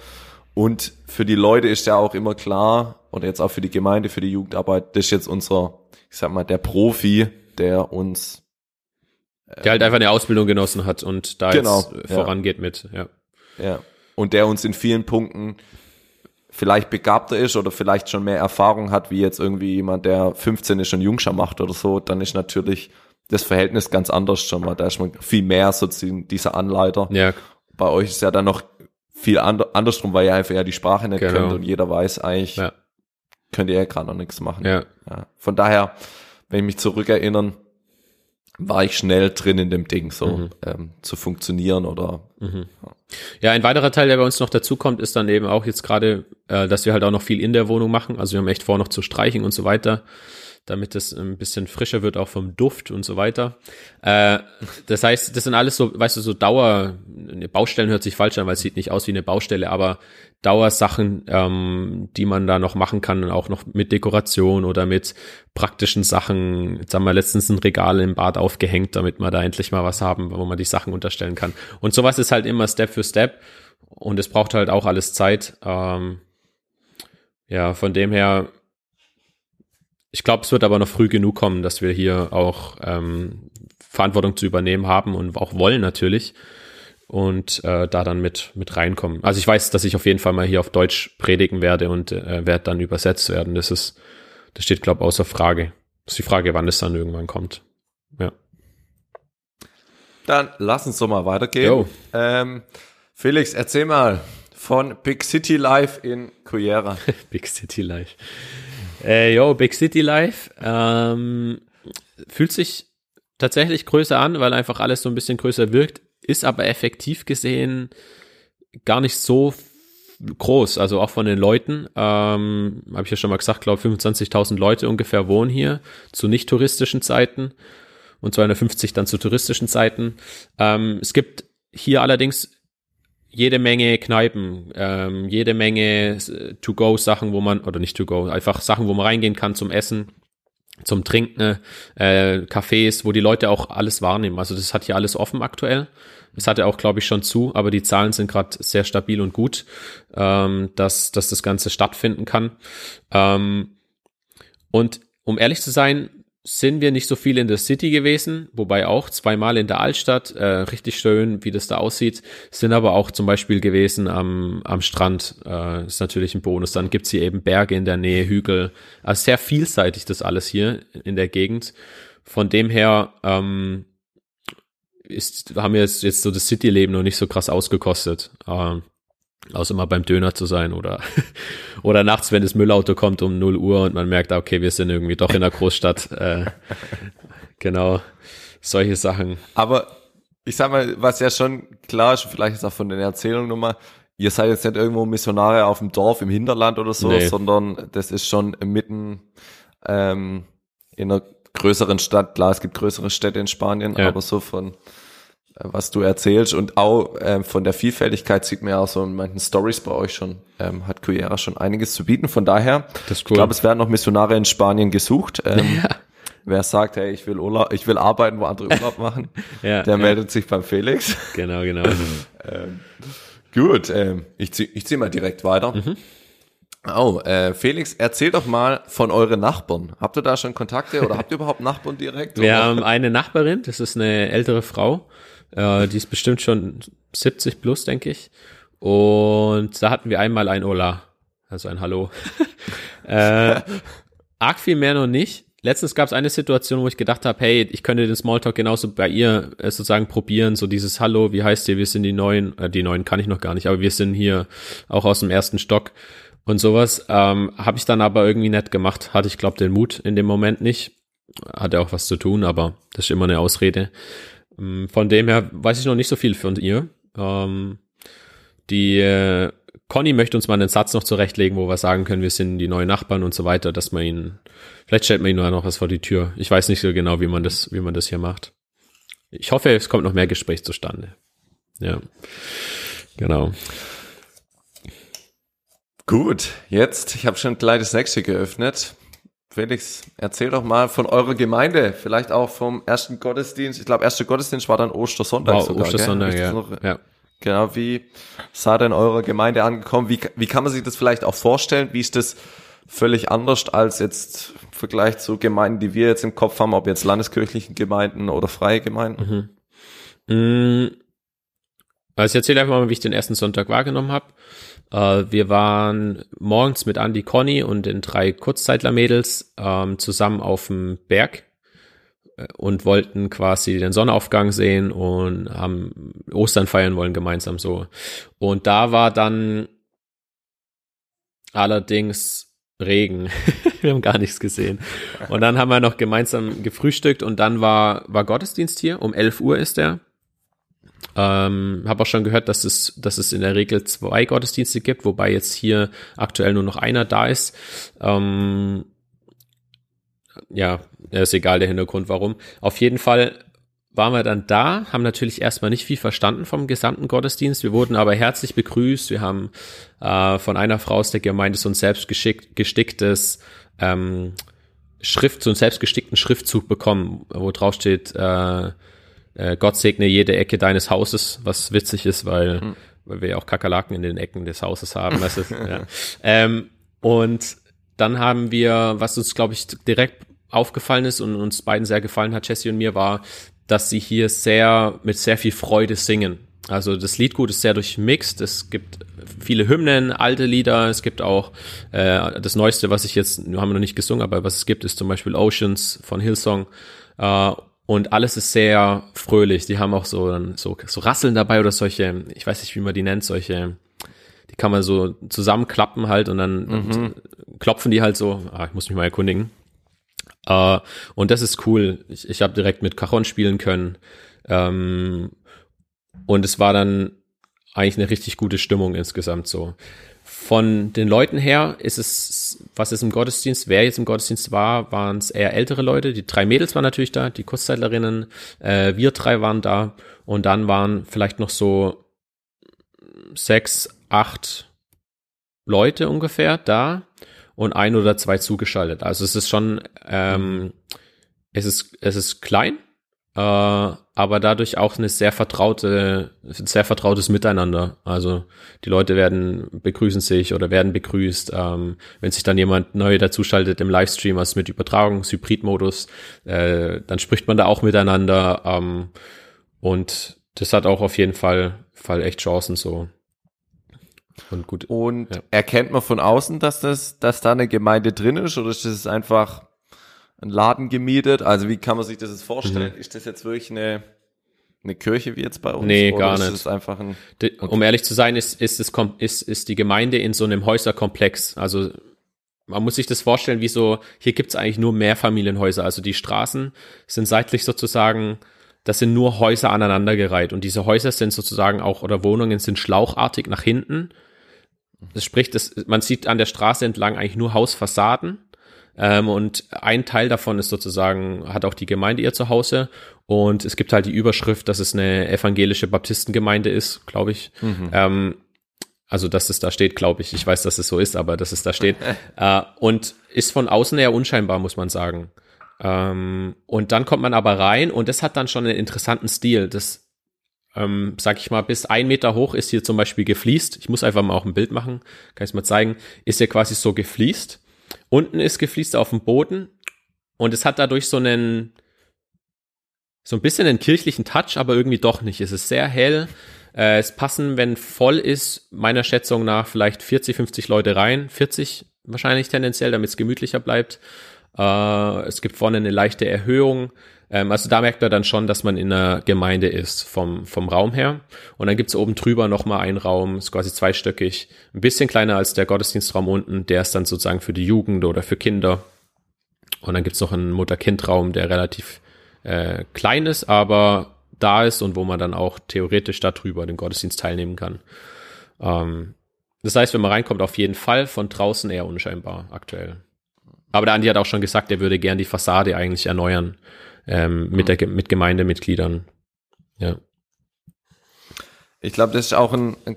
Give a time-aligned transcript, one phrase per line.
[0.52, 4.08] und für die Leute ist ja auch immer klar, oder jetzt auch für die Gemeinde,
[4.08, 5.78] für die Jugendarbeit, das ist jetzt unser,
[6.10, 7.28] ich sag mal, der Profi,
[7.58, 8.42] der uns
[9.62, 12.14] Der halt einfach eine Ausbildung genossen hat und da Genau, jetzt äh, ja.
[12.14, 13.08] vorangeht mit, ja.
[13.58, 13.80] Ja.
[14.14, 15.56] Und der uns in vielen Punkten
[16.50, 20.80] vielleicht begabter ist oder vielleicht schon mehr Erfahrung hat, wie jetzt irgendwie jemand, der 15
[20.80, 22.90] ist und Jungschar macht oder so, dann ist natürlich
[23.28, 24.74] das Verhältnis ganz anders schon mal.
[24.74, 27.08] Da ist man viel mehr sozusagen dieser Anleiter.
[27.10, 27.32] Ja,
[27.74, 28.62] Bei euch ist ja dann noch
[29.14, 31.32] viel and andersrum, weil ihr einfach ja die Sprache nicht Genau.
[31.32, 32.72] könnt und jeder weiß eigentlich, ja,
[33.52, 34.64] könnt ihr ja gerade noch nichts machen.
[34.64, 34.84] ja.
[35.08, 35.26] Ja.
[35.38, 35.92] Von daher,
[36.48, 37.56] wenn ich mich zurückerinnern,
[38.58, 40.50] war ich schnell drin in dem Ding, so Mhm.
[40.64, 42.20] ähm, zu funktionieren oder
[43.40, 45.82] Ja, ein weiterer Teil, der bei uns noch dazu kommt, ist dann eben auch jetzt
[45.82, 48.18] gerade, äh, dass wir halt auch noch viel in der Wohnung machen.
[48.18, 50.02] Also wir haben echt vor, noch zu streichen und so weiter,
[50.66, 53.56] damit es ein bisschen frischer wird, auch vom Duft und so weiter.
[54.02, 54.40] Äh,
[54.86, 56.98] das heißt, das sind alles so, weißt du, so Dauer,
[57.30, 59.98] eine Baustellen hört sich falsch an, weil es sieht nicht aus wie eine Baustelle, aber
[60.42, 65.14] Dauersachen, ähm, die man da noch machen kann, auch noch mit Dekoration oder mit
[65.54, 66.78] praktischen Sachen.
[66.80, 70.02] Jetzt haben wir letztens ein Regal im Bad aufgehängt, damit wir da endlich mal was
[70.02, 71.52] haben, wo man die Sachen unterstellen kann.
[71.80, 73.40] Und sowas ist halt immer Step für Step
[73.88, 75.56] und es braucht halt auch alles Zeit.
[75.64, 76.20] Ähm,
[77.48, 78.48] ja, von dem her,
[80.10, 84.36] ich glaube, es wird aber noch früh genug kommen, dass wir hier auch ähm, Verantwortung
[84.36, 86.34] zu übernehmen haben und auch wollen natürlich
[87.06, 89.22] und äh, da dann mit mit reinkommen.
[89.22, 92.12] Also ich weiß, dass ich auf jeden Fall mal hier auf Deutsch predigen werde und
[92.12, 93.54] äh, werde dann übersetzt werden.
[93.54, 93.98] Das ist,
[94.54, 95.72] das steht glaube außer Frage.
[96.04, 97.62] Das ist die Frage, wann es dann irgendwann kommt.
[98.18, 98.32] Ja.
[100.26, 101.86] Dann lass uns doch mal weitergehen.
[102.12, 102.62] Ähm,
[103.14, 104.20] Felix, erzähl mal
[104.54, 106.98] von Big City Life in Cuyera.
[107.30, 108.16] Big City Life.
[109.04, 111.60] Äh, yo, Big City Life ähm,
[112.28, 112.86] fühlt sich
[113.38, 117.90] tatsächlich größer an, weil einfach alles so ein bisschen größer wirkt, ist aber effektiv gesehen
[118.84, 119.54] gar nicht so
[120.38, 124.56] groß, also auch von den Leuten, ähm, habe ich ja schon mal gesagt, glaube 25.000
[124.56, 125.80] Leute ungefähr wohnen hier
[126.12, 127.52] zu nicht touristischen Zeiten
[128.20, 130.16] und 250 dann zu touristischen Zeiten.
[130.58, 132.55] Ähm, es gibt hier allerdings
[133.36, 138.86] jede Menge Kneipen, ähm, jede Menge äh, To-Go-Sachen, wo man, oder nicht To-Go, einfach Sachen,
[138.86, 140.08] wo man reingehen kann zum Essen,
[140.84, 141.58] zum Trinken,
[141.96, 144.38] äh, Cafés, wo die Leute auch alles wahrnehmen.
[144.38, 145.88] Also das hat hier alles offen aktuell.
[146.34, 149.34] Es hatte auch, glaube ich, schon zu, aber die Zahlen sind gerade sehr stabil und
[149.34, 149.66] gut,
[150.14, 152.52] ähm, dass, dass das Ganze stattfinden kann.
[153.10, 153.76] Ähm,
[154.70, 156.08] und um ehrlich zu sein,
[156.48, 160.30] sind wir nicht so viel in der City gewesen, wobei auch zweimal in der Altstadt,
[160.30, 164.80] äh, richtig schön, wie das da aussieht, sind aber auch zum Beispiel gewesen am, am
[164.80, 166.70] Strand, äh, ist natürlich ein Bonus.
[166.70, 168.70] Dann gibt's hier eben Berge in der Nähe, Hügel,
[169.02, 171.74] also sehr vielseitig das alles hier in der Gegend.
[172.22, 173.86] Von dem her ähm,
[175.02, 178.30] ist, haben wir jetzt, jetzt so das City-Leben noch nicht so krass ausgekostet.
[178.46, 178.76] Äh,
[179.52, 181.00] Außer mal beim Döner zu sein oder,
[181.82, 184.90] oder nachts, wenn das Müllauto kommt um 0 Uhr und man merkt, okay, wir sind
[184.90, 186.10] irgendwie doch in der Großstadt.
[186.12, 186.46] äh,
[187.58, 188.00] genau,
[188.60, 189.38] solche Sachen.
[189.54, 189.86] Aber
[190.44, 193.76] ich sag mal, was ja schon klar ist, vielleicht ist auch von den Erzählungen nochmal,
[194.16, 197.26] ihr seid jetzt nicht irgendwo Missionare auf dem Dorf im Hinterland oder so, nee.
[197.26, 199.20] sondern das ist schon mitten
[199.86, 200.44] ähm,
[200.96, 201.22] in einer
[201.54, 202.34] größeren Stadt.
[202.34, 204.08] Klar, es gibt größere Städte in Spanien, ja.
[204.08, 204.76] aber so von
[205.58, 209.14] was du erzählst und auch ähm, von der Vielfältigkeit sieht man ja auch so in
[209.14, 212.28] manchen Stories bei euch schon, ähm, hat Cuyera schon einiges zu bieten.
[212.28, 213.12] Von daher, cool.
[213.12, 215.42] ich glaube, es werden noch Missionare in Spanien gesucht.
[215.46, 215.88] Ähm, ja.
[216.44, 219.28] Wer sagt, hey, ich will Urlaub, ich will arbeiten, wo andere Urlaub machen,
[219.62, 219.98] ja, der ja.
[219.98, 221.16] meldet sich beim Felix.
[221.34, 221.82] Genau, genau.
[222.44, 222.80] ähm,
[223.52, 225.72] gut, ähm, ich zieh, ich zieh mal direkt weiter.
[225.72, 225.96] Mhm.
[226.94, 229.92] Oh, äh, Felix, erzähl doch mal von euren Nachbarn.
[230.00, 232.38] Habt ihr da schon Kontakte oder habt ihr überhaupt Nachbarn direkt?
[232.38, 232.64] Wir oder?
[232.64, 235.08] haben eine Nachbarin, das ist eine ältere Frau.
[235.50, 236.80] Äh, die ist bestimmt schon
[237.14, 238.30] 70 plus, denke ich.
[238.78, 241.02] Und da hatten wir einmal ein Ola,
[241.48, 242.10] also ein Hallo.
[243.04, 243.60] äh,
[244.38, 245.46] arg viel mehr noch nicht.
[245.62, 248.92] Letztens gab es eine Situation, wo ich gedacht habe, hey, ich könnte den Smalltalk genauso
[248.92, 252.56] bei ihr äh, sozusagen probieren, so dieses Hallo, wie heißt ihr, wir sind die Neuen,
[252.58, 254.46] äh, die Neuen kann ich noch gar nicht, aber wir sind hier
[254.88, 255.90] auch aus dem ersten Stock
[256.46, 257.04] und sowas.
[257.08, 260.26] Ähm, habe ich dann aber irgendwie nett gemacht, hatte ich glaube den Mut in dem
[260.26, 260.92] Moment nicht.
[261.54, 263.90] Hatte auch was zu tun, aber das ist immer eine Ausrede.
[264.58, 266.88] Ähm, von dem her weiß ich noch nicht so viel von ihr.
[267.18, 267.78] Ähm,
[268.70, 269.52] die äh,
[269.88, 272.68] Conny möchte uns mal einen Satz noch zurechtlegen, wo wir sagen können, wir sind die
[272.68, 274.38] neuen Nachbarn und so weiter, dass man ihn,
[274.86, 276.32] vielleicht stellt man ihn nur noch was vor die Tür.
[276.36, 278.52] Ich weiß nicht so genau, wie man das, wie man das hier macht.
[279.30, 281.14] Ich hoffe, es kommt noch mehr Gespräch zustande.
[281.78, 282.00] Ja,
[283.16, 283.52] genau.
[286.06, 288.94] Gut, jetzt, ich habe schon gleich das nächste geöffnet.
[289.50, 293.80] Felix, erzähl doch mal von eurer Gemeinde, vielleicht auch vom ersten Gottesdienst.
[293.80, 295.86] Ich glaube, erster Gottesdienst war dann Ostersonntag wow, sogar.
[295.86, 296.64] Ostersonntag, ja.
[296.82, 296.98] ja.
[297.40, 298.04] Genau, wie
[298.52, 300.08] sah denn eure Gemeinde angekommen?
[300.08, 301.88] Wie, wie kann man sich das vielleicht auch vorstellen?
[301.92, 302.36] Wie ist das
[302.86, 306.86] völlig anders als jetzt im Vergleich zu Gemeinden, die wir jetzt im Kopf haben, ob
[306.86, 309.50] jetzt landeskirchlichen Gemeinden oder freie Gemeinden?
[310.28, 310.96] Mhm.
[312.16, 314.26] Also ich erzähle einfach mal, wie ich den ersten Sonntag wahrgenommen habe.
[314.90, 320.98] Äh, wir waren morgens mit Andy Conny und den drei Kurzzeitler-Mädels ähm, zusammen auf dem
[321.08, 321.44] Berg
[322.38, 327.86] äh, und wollten quasi den Sonnenaufgang sehen und haben Ostern feiern wollen gemeinsam so.
[328.38, 329.68] Und da war dann
[331.52, 333.28] allerdings Regen.
[333.82, 334.80] wir haben gar nichts gesehen.
[335.28, 339.02] Und dann haben wir noch gemeinsam gefrühstückt und dann war, war Gottesdienst hier.
[339.02, 340.00] Um 11 Uhr ist der.
[341.14, 345.04] Ähm, habe auch schon gehört, dass es, dass es in der Regel zwei Gottesdienste gibt,
[345.04, 347.56] wobei jetzt hier aktuell nur noch einer da ist.
[348.00, 348.84] Ähm,
[350.50, 350.80] ja,
[351.10, 352.36] ist egal der Hintergrund, warum.
[352.60, 353.46] Auf jeden Fall
[353.96, 357.62] waren wir dann da, haben natürlich erstmal nicht viel verstanden vom gesamten Gottesdienst.
[357.62, 359.08] Wir wurden aber herzlich begrüßt.
[359.08, 359.50] Wir haben
[360.00, 361.94] äh, von einer Frau aus der Gemeinde so ein
[362.54, 363.38] gesticktes
[363.78, 364.34] ähm,
[365.00, 368.72] Schrift, so einen selbstgestickten Schriftzug bekommen, wo drauf steht, äh,
[369.36, 372.76] äh, Gott segne jede Ecke deines Hauses, was witzig ist, weil, mhm.
[373.04, 375.20] weil wir ja auch Kakerlaken in den Ecken des Hauses haben.
[375.20, 375.42] Weißt du?
[375.50, 375.86] ja.
[376.22, 376.70] ähm,
[377.00, 377.56] und
[377.96, 382.34] dann haben wir, was uns, glaube ich, direkt aufgefallen ist und uns beiden sehr gefallen
[382.34, 383.22] hat, Jesse und mir, war,
[383.66, 386.38] dass sie hier sehr mit sehr viel Freude singen.
[386.68, 388.40] Also das Liedgut ist sehr durchmixt.
[388.40, 388.98] Es gibt
[389.40, 390.88] viele Hymnen, alte Lieder.
[390.88, 391.52] Es gibt auch
[391.92, 394.84] äh, das Neueste, was ich jetzt, haben wir noch nicht gesungen, aber was es gibt,
[394.84, 396.66] ist zum Beispiel Oceans von Hillsong.
[397.18, 397.52] Äh,
[397.86, 399.66] und alles ist sehr fröhlich.
[399.66, 402.94] Die haben auch so, so, so Rasseln dabei oder solche, ich weiß nicht, wie man
[402.94, 403.76] die nennt, solche,
[404.50, 407.14] die kann man so zusammenklappen halt und dann mhm.
[407.60, 408.42] klopfen die halt so.
[408.52, 409.50] Ah, ich muss mich mal erkundigen.
[410.48, 410.78] Uh,
[411.16, 412.04] und das ist cool.
[412.08, 413.98] Ich, ich habe direkt mit Cajon spielen können.
[414.48, 415.32] Ähm,
[416.26, 417.12] und es war dann
[417.74, 419.74] eigentlich eine richtig gute Stimmung insgesamt so.
[420.38, 424.92] Von den Leuten her ist es, was es im Gottesdienst, wer jetzt im Gottesdienst war,
[424.92, 426.12] waren es eher ältere Leute.
[426.12, 428.26] Die drei Mädels waren natürlich da, die Kurzzeitlerinnen,
[428.60, 432.04] äh, wir drei waren da und dann waren vielleicht noch so
[433.34, 434.70] sechs, acht
[435.64, 437.02] Leute ungefähr da
[437.56, 439.02] und ein oder zwei zugeschaltet.
[439.02, 440.74] Also es ist schon, ähm,
[441.52, 442.78] es ist, es ist klein,
[443.36, 447.98] äh, aber dadurch auch eine sehr vertraute, sehr vertrautes Miteinander.
[448.02, 448.44] Also
[448.84, 451.52] die Leute werden begrüßen sich oder werden begrüßt.
[451.54, 456.06] Ähm, wenn sich dann jemand neu dazuschaltet im Livestream, also mit Übertragungs-Hybrid-Modus,
[456.46, 458.62] äh, dann spricht man da auch miteinander.
[458.64, 459.10] Ähm,
[459.80, 463.08] und das hat auch auf jeden Fall, Fall echt Chancen so.
[464.50, 464.86] Und gut.
[464.86, 465.42] Und ja.
[465.50, 469.06] erkennt man von außen, dass das, dass da eine Gemeinde drin ist oder ist das
[469.06, 469.66] einfach
[470.46, 471.42] ein Laden gemietet?
[471.42, 472.92] Also wie kann man sich das jetzt vorstellen?
[472.94, 473.00] Mhm.
[473.00, 474.02] Ist das jetzt wirklich eine,
[474.84, 475.86] eine Kirche wie jetzt bei uns?
[475.86, 476.52] Nee, gar nicht.
[476.52, 477.56] Ist einfach ein, okay.
[477.60, 481.56] Um ehrlich zu sein, ist, ist, es, ist, ist die Gemeinde in so einem Häuserkomplex.
[481.56, 481.90] Also
[482.66, 485.84] man muss sich das vorstellen, wie so, hier gibt's eigentlich nur Mehrfamilienhäuser.
[485.84, 486.72] Also die Straßen
[487.06, 488.38] sind seitlich sozusagen,
[488.84, 490.52] das sind nur Häuser aneinandergereiht.
[490.52, 494.10] Und diese Häuser sind sozusagen auch, oder Wohnungen sind schlauchartig nach hinten.
[495.14, 498.38] Das spricht, das, man sieht an der Straße entlang eigentlich nur Hausfassaden.
[498.98, 502.88] Ähm, und ein Teil davon ist sozusagen, hat auch die Gemeinde ihr Zuhause.
[503.26, 507.50] Und es gibt halt die Überschrift, dass es eine evangelische Baptistengemeinde ist, glaube ich.
[507.60, 507.90] Mhm.
[507.92, 508.34] Ähm,
[509.08, 510.32] also, dass es da steht, glaube ich.
[510.32, 511.96] Ich weiß, dass es so ist, aber dass es da steht.
[512.36, 515.30] äh, und ist von außen eher unscheinbar, muss man sagen.
[515.80, 519.68] Ähm, und dann kommt man aber rein und das hat dann schon einen interessanten Stil.
[519.68, 520.08] Das,
[520.74, 523.76] ähm, sag ich mal, bis ein Meter hoch ist hier zum Beispiel gefliest.
[523.76, 525.00] Ich muss einfach mal auch ein Bild machen,
[525.34, 525.96] kann ich mal zeigen.
[526.24, 527.60] Ist hier quasi so gefliest.
[528.08, 529.68] Unten ist gefliest auf dem Boden
[530.36, 531.72] und es hat dadurch so einen,
[533.24, 535.40] so ein bisschen einen kirchlichen Touch, aber irgendwie doch nicht.
[535.40, 536.28] Es ist sehr hell.
[536.74, 541.28] Äh, es passen, wenn voll ist, meiner Schätzung nach vielleicht 40, 50 Leute rein.
[541.28, 543.98] 40 wahrscheinlich tendenziell, damit es gemütlicher bleibt.
[544.58, 546.92] Äh, es gibt vorne eine leichte Erhöhung.
[547.30, 550.68] Ähm, also da merkt man dann schon, dass man in einer Gemeinde ist vom, vom
[550.68, 551.20] Raum her.
[551.56, 555.54] Und dann gibt's oben drüber nochmal einen Raum, ist quasi zweistöckig, ein bisschen kleiner als
[555.54, 556.66] der Gottesdienstraum unten.
[556.66, 558.84] Der ist dann sozusagen für die Jugend oder für Kinder.
[559.80, 562.00] Und dann gibt's noch einen Mutter-Kind-Raum, der relativ
[562.42, 567.18] äh, klein ist, aber da ist und wo man dann auch theoretisch darüber den Gottesdienst
[567.18, 567.80] teilnehmen kann.
[568.60, 569.14] Ähm,
[569.62, 572.98] das heißt, wenn man reinkommt, auf jeden Fall von draußen eher unscheinbar aktuell.
[573.72, 576.56] Aber der Andi hat auch schon gesagt, er würde gern die Fassade eigentlich erneuern
[577.06, 579.04] ähm, mit, der, mit Gemeindemitgliedern.
[579.78, 579.96] Ja.
[581.80, 582.96] Ich glaube, das ist auch ein, ein,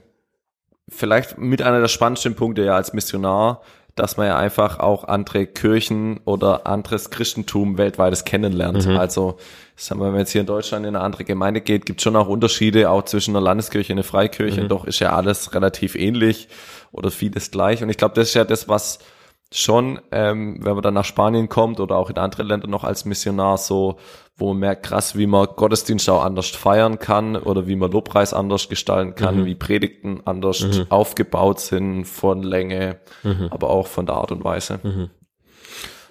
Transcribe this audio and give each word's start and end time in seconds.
vielleicht 0.87 1.37
mit 1.37 1.61
einer 1.61 1.81
der 1.81 1.87
spannendsten 1.87 2.35
Punkte 2.35 2.63
ja 2.63 2.75
als 2.75 2.93
Missionar, 2.93 3.61
dass 3.95 4.15
man 4.15 4.27
ja 4.27 4.37
einfach 4.37 4.79
auch 4.79 5.03
andere 5.03 5.45
Kirchen 5.45 6.21
oder 6.23 6.65
anderes 6.65 7.09
Christentum 7.09 7.77
weltweites 7.77 8.23
kennenlernt. 8.23 8.87
Mhm. 8.87 8.97
Also, 8.97 9.37
sagen 9.75 9.99
wir, 9.99 10.05
wenn 10.05 10.13
man 10.13 10.21
jetzt 10.21 10.31
hier 10.31 10.41
in 10.41 10.47
Deutschland 10.47 10.85
in 10.85 10.95
eine 10.95 11.03
andere 11.03 11.25
Gemeinde 11.25 11.59
geht, 11.59 11.85
gibt 11.85 12.01
schon 12.01 12.15
auch 12.15 12.29
Unterschiede, 12.29 12.89
auch 12.89 13.03
zwischen 13.03 13.35
einer 13.35 13.43
Landeskirche 13.43 13.91
und 13.91 13.99
einer 13.99 14.05
Freikirche. 14.05 14.63
Mhm. 14.63 14.69
Doch 14.69 14.85
ist 14.85 14.99
ja 14.99 15.13
alles 15.13 15.53
relativ 15.53 15.95
ähnlich 15.95 16.47
oder 16.91 17.11
vieles 17.11 17.51
gleich. 17.51 17.83
Und 17.83 17.89
ich 17.89 17.97
glaube, 17.97 18.15
das 18.15 18.29
ist 18.29 18.35
ja 18.35 18.45
das, 18.45 18.69
was 18.69 18.99
schon, 19.51 19.99
ähm, 20.11 20.59
wenn 20.61 20.73
man 20.73 20.83
dann 20.83 20.93
nach 20.93 21.05
Spanien 21.05 21.49
kommt 21.49 21.79
oder 21.79 21.97
auch 21.97 22.09
in 22.09 22.17
andere 22.17 22.43
Länder 22.43 22.67
noch 22.67 22.83
als 22.83 23.05
Missionar 23.05 23.57
so, 23.57 23.97
wo 24.37 24.49
man 24.49 24.59
merkt, 24.59 24.83
krass, 24.85 25.17
wie 25.17 25.27
man 25.27 25.47
Gottesdienst 25.55 26.09
auch 26.09 26.23
anders 26.23 26.47
feiern 26.49 26.99
kann 26.99 27.35
oder 27.35 27.67
wie 27.67 27.75
man 27.75 27.91
Lobpreis 27.91 28.33
anders 28.33 28.69
gestalten 28.69 29.15
kann, 29.15 29.41
mhm. 29.41 29.45
wie 29.45 29.55
Predigten 29.55 30.21
anders 30.25 30.61
mhm. 30.61 30.85
aufgebaut 30.89 31.59
sind 31.59 32.05
von 32.05 32.43
Länge, 32.43 32.99
mhm. 33.23 33.47
aber 33.49 33.69
auch 33.69 33.87
von 33.87 34.05
der 34.05 34.15
Art 34.15 34.31
und 34.31 34.43
Weise. 34.43 34.79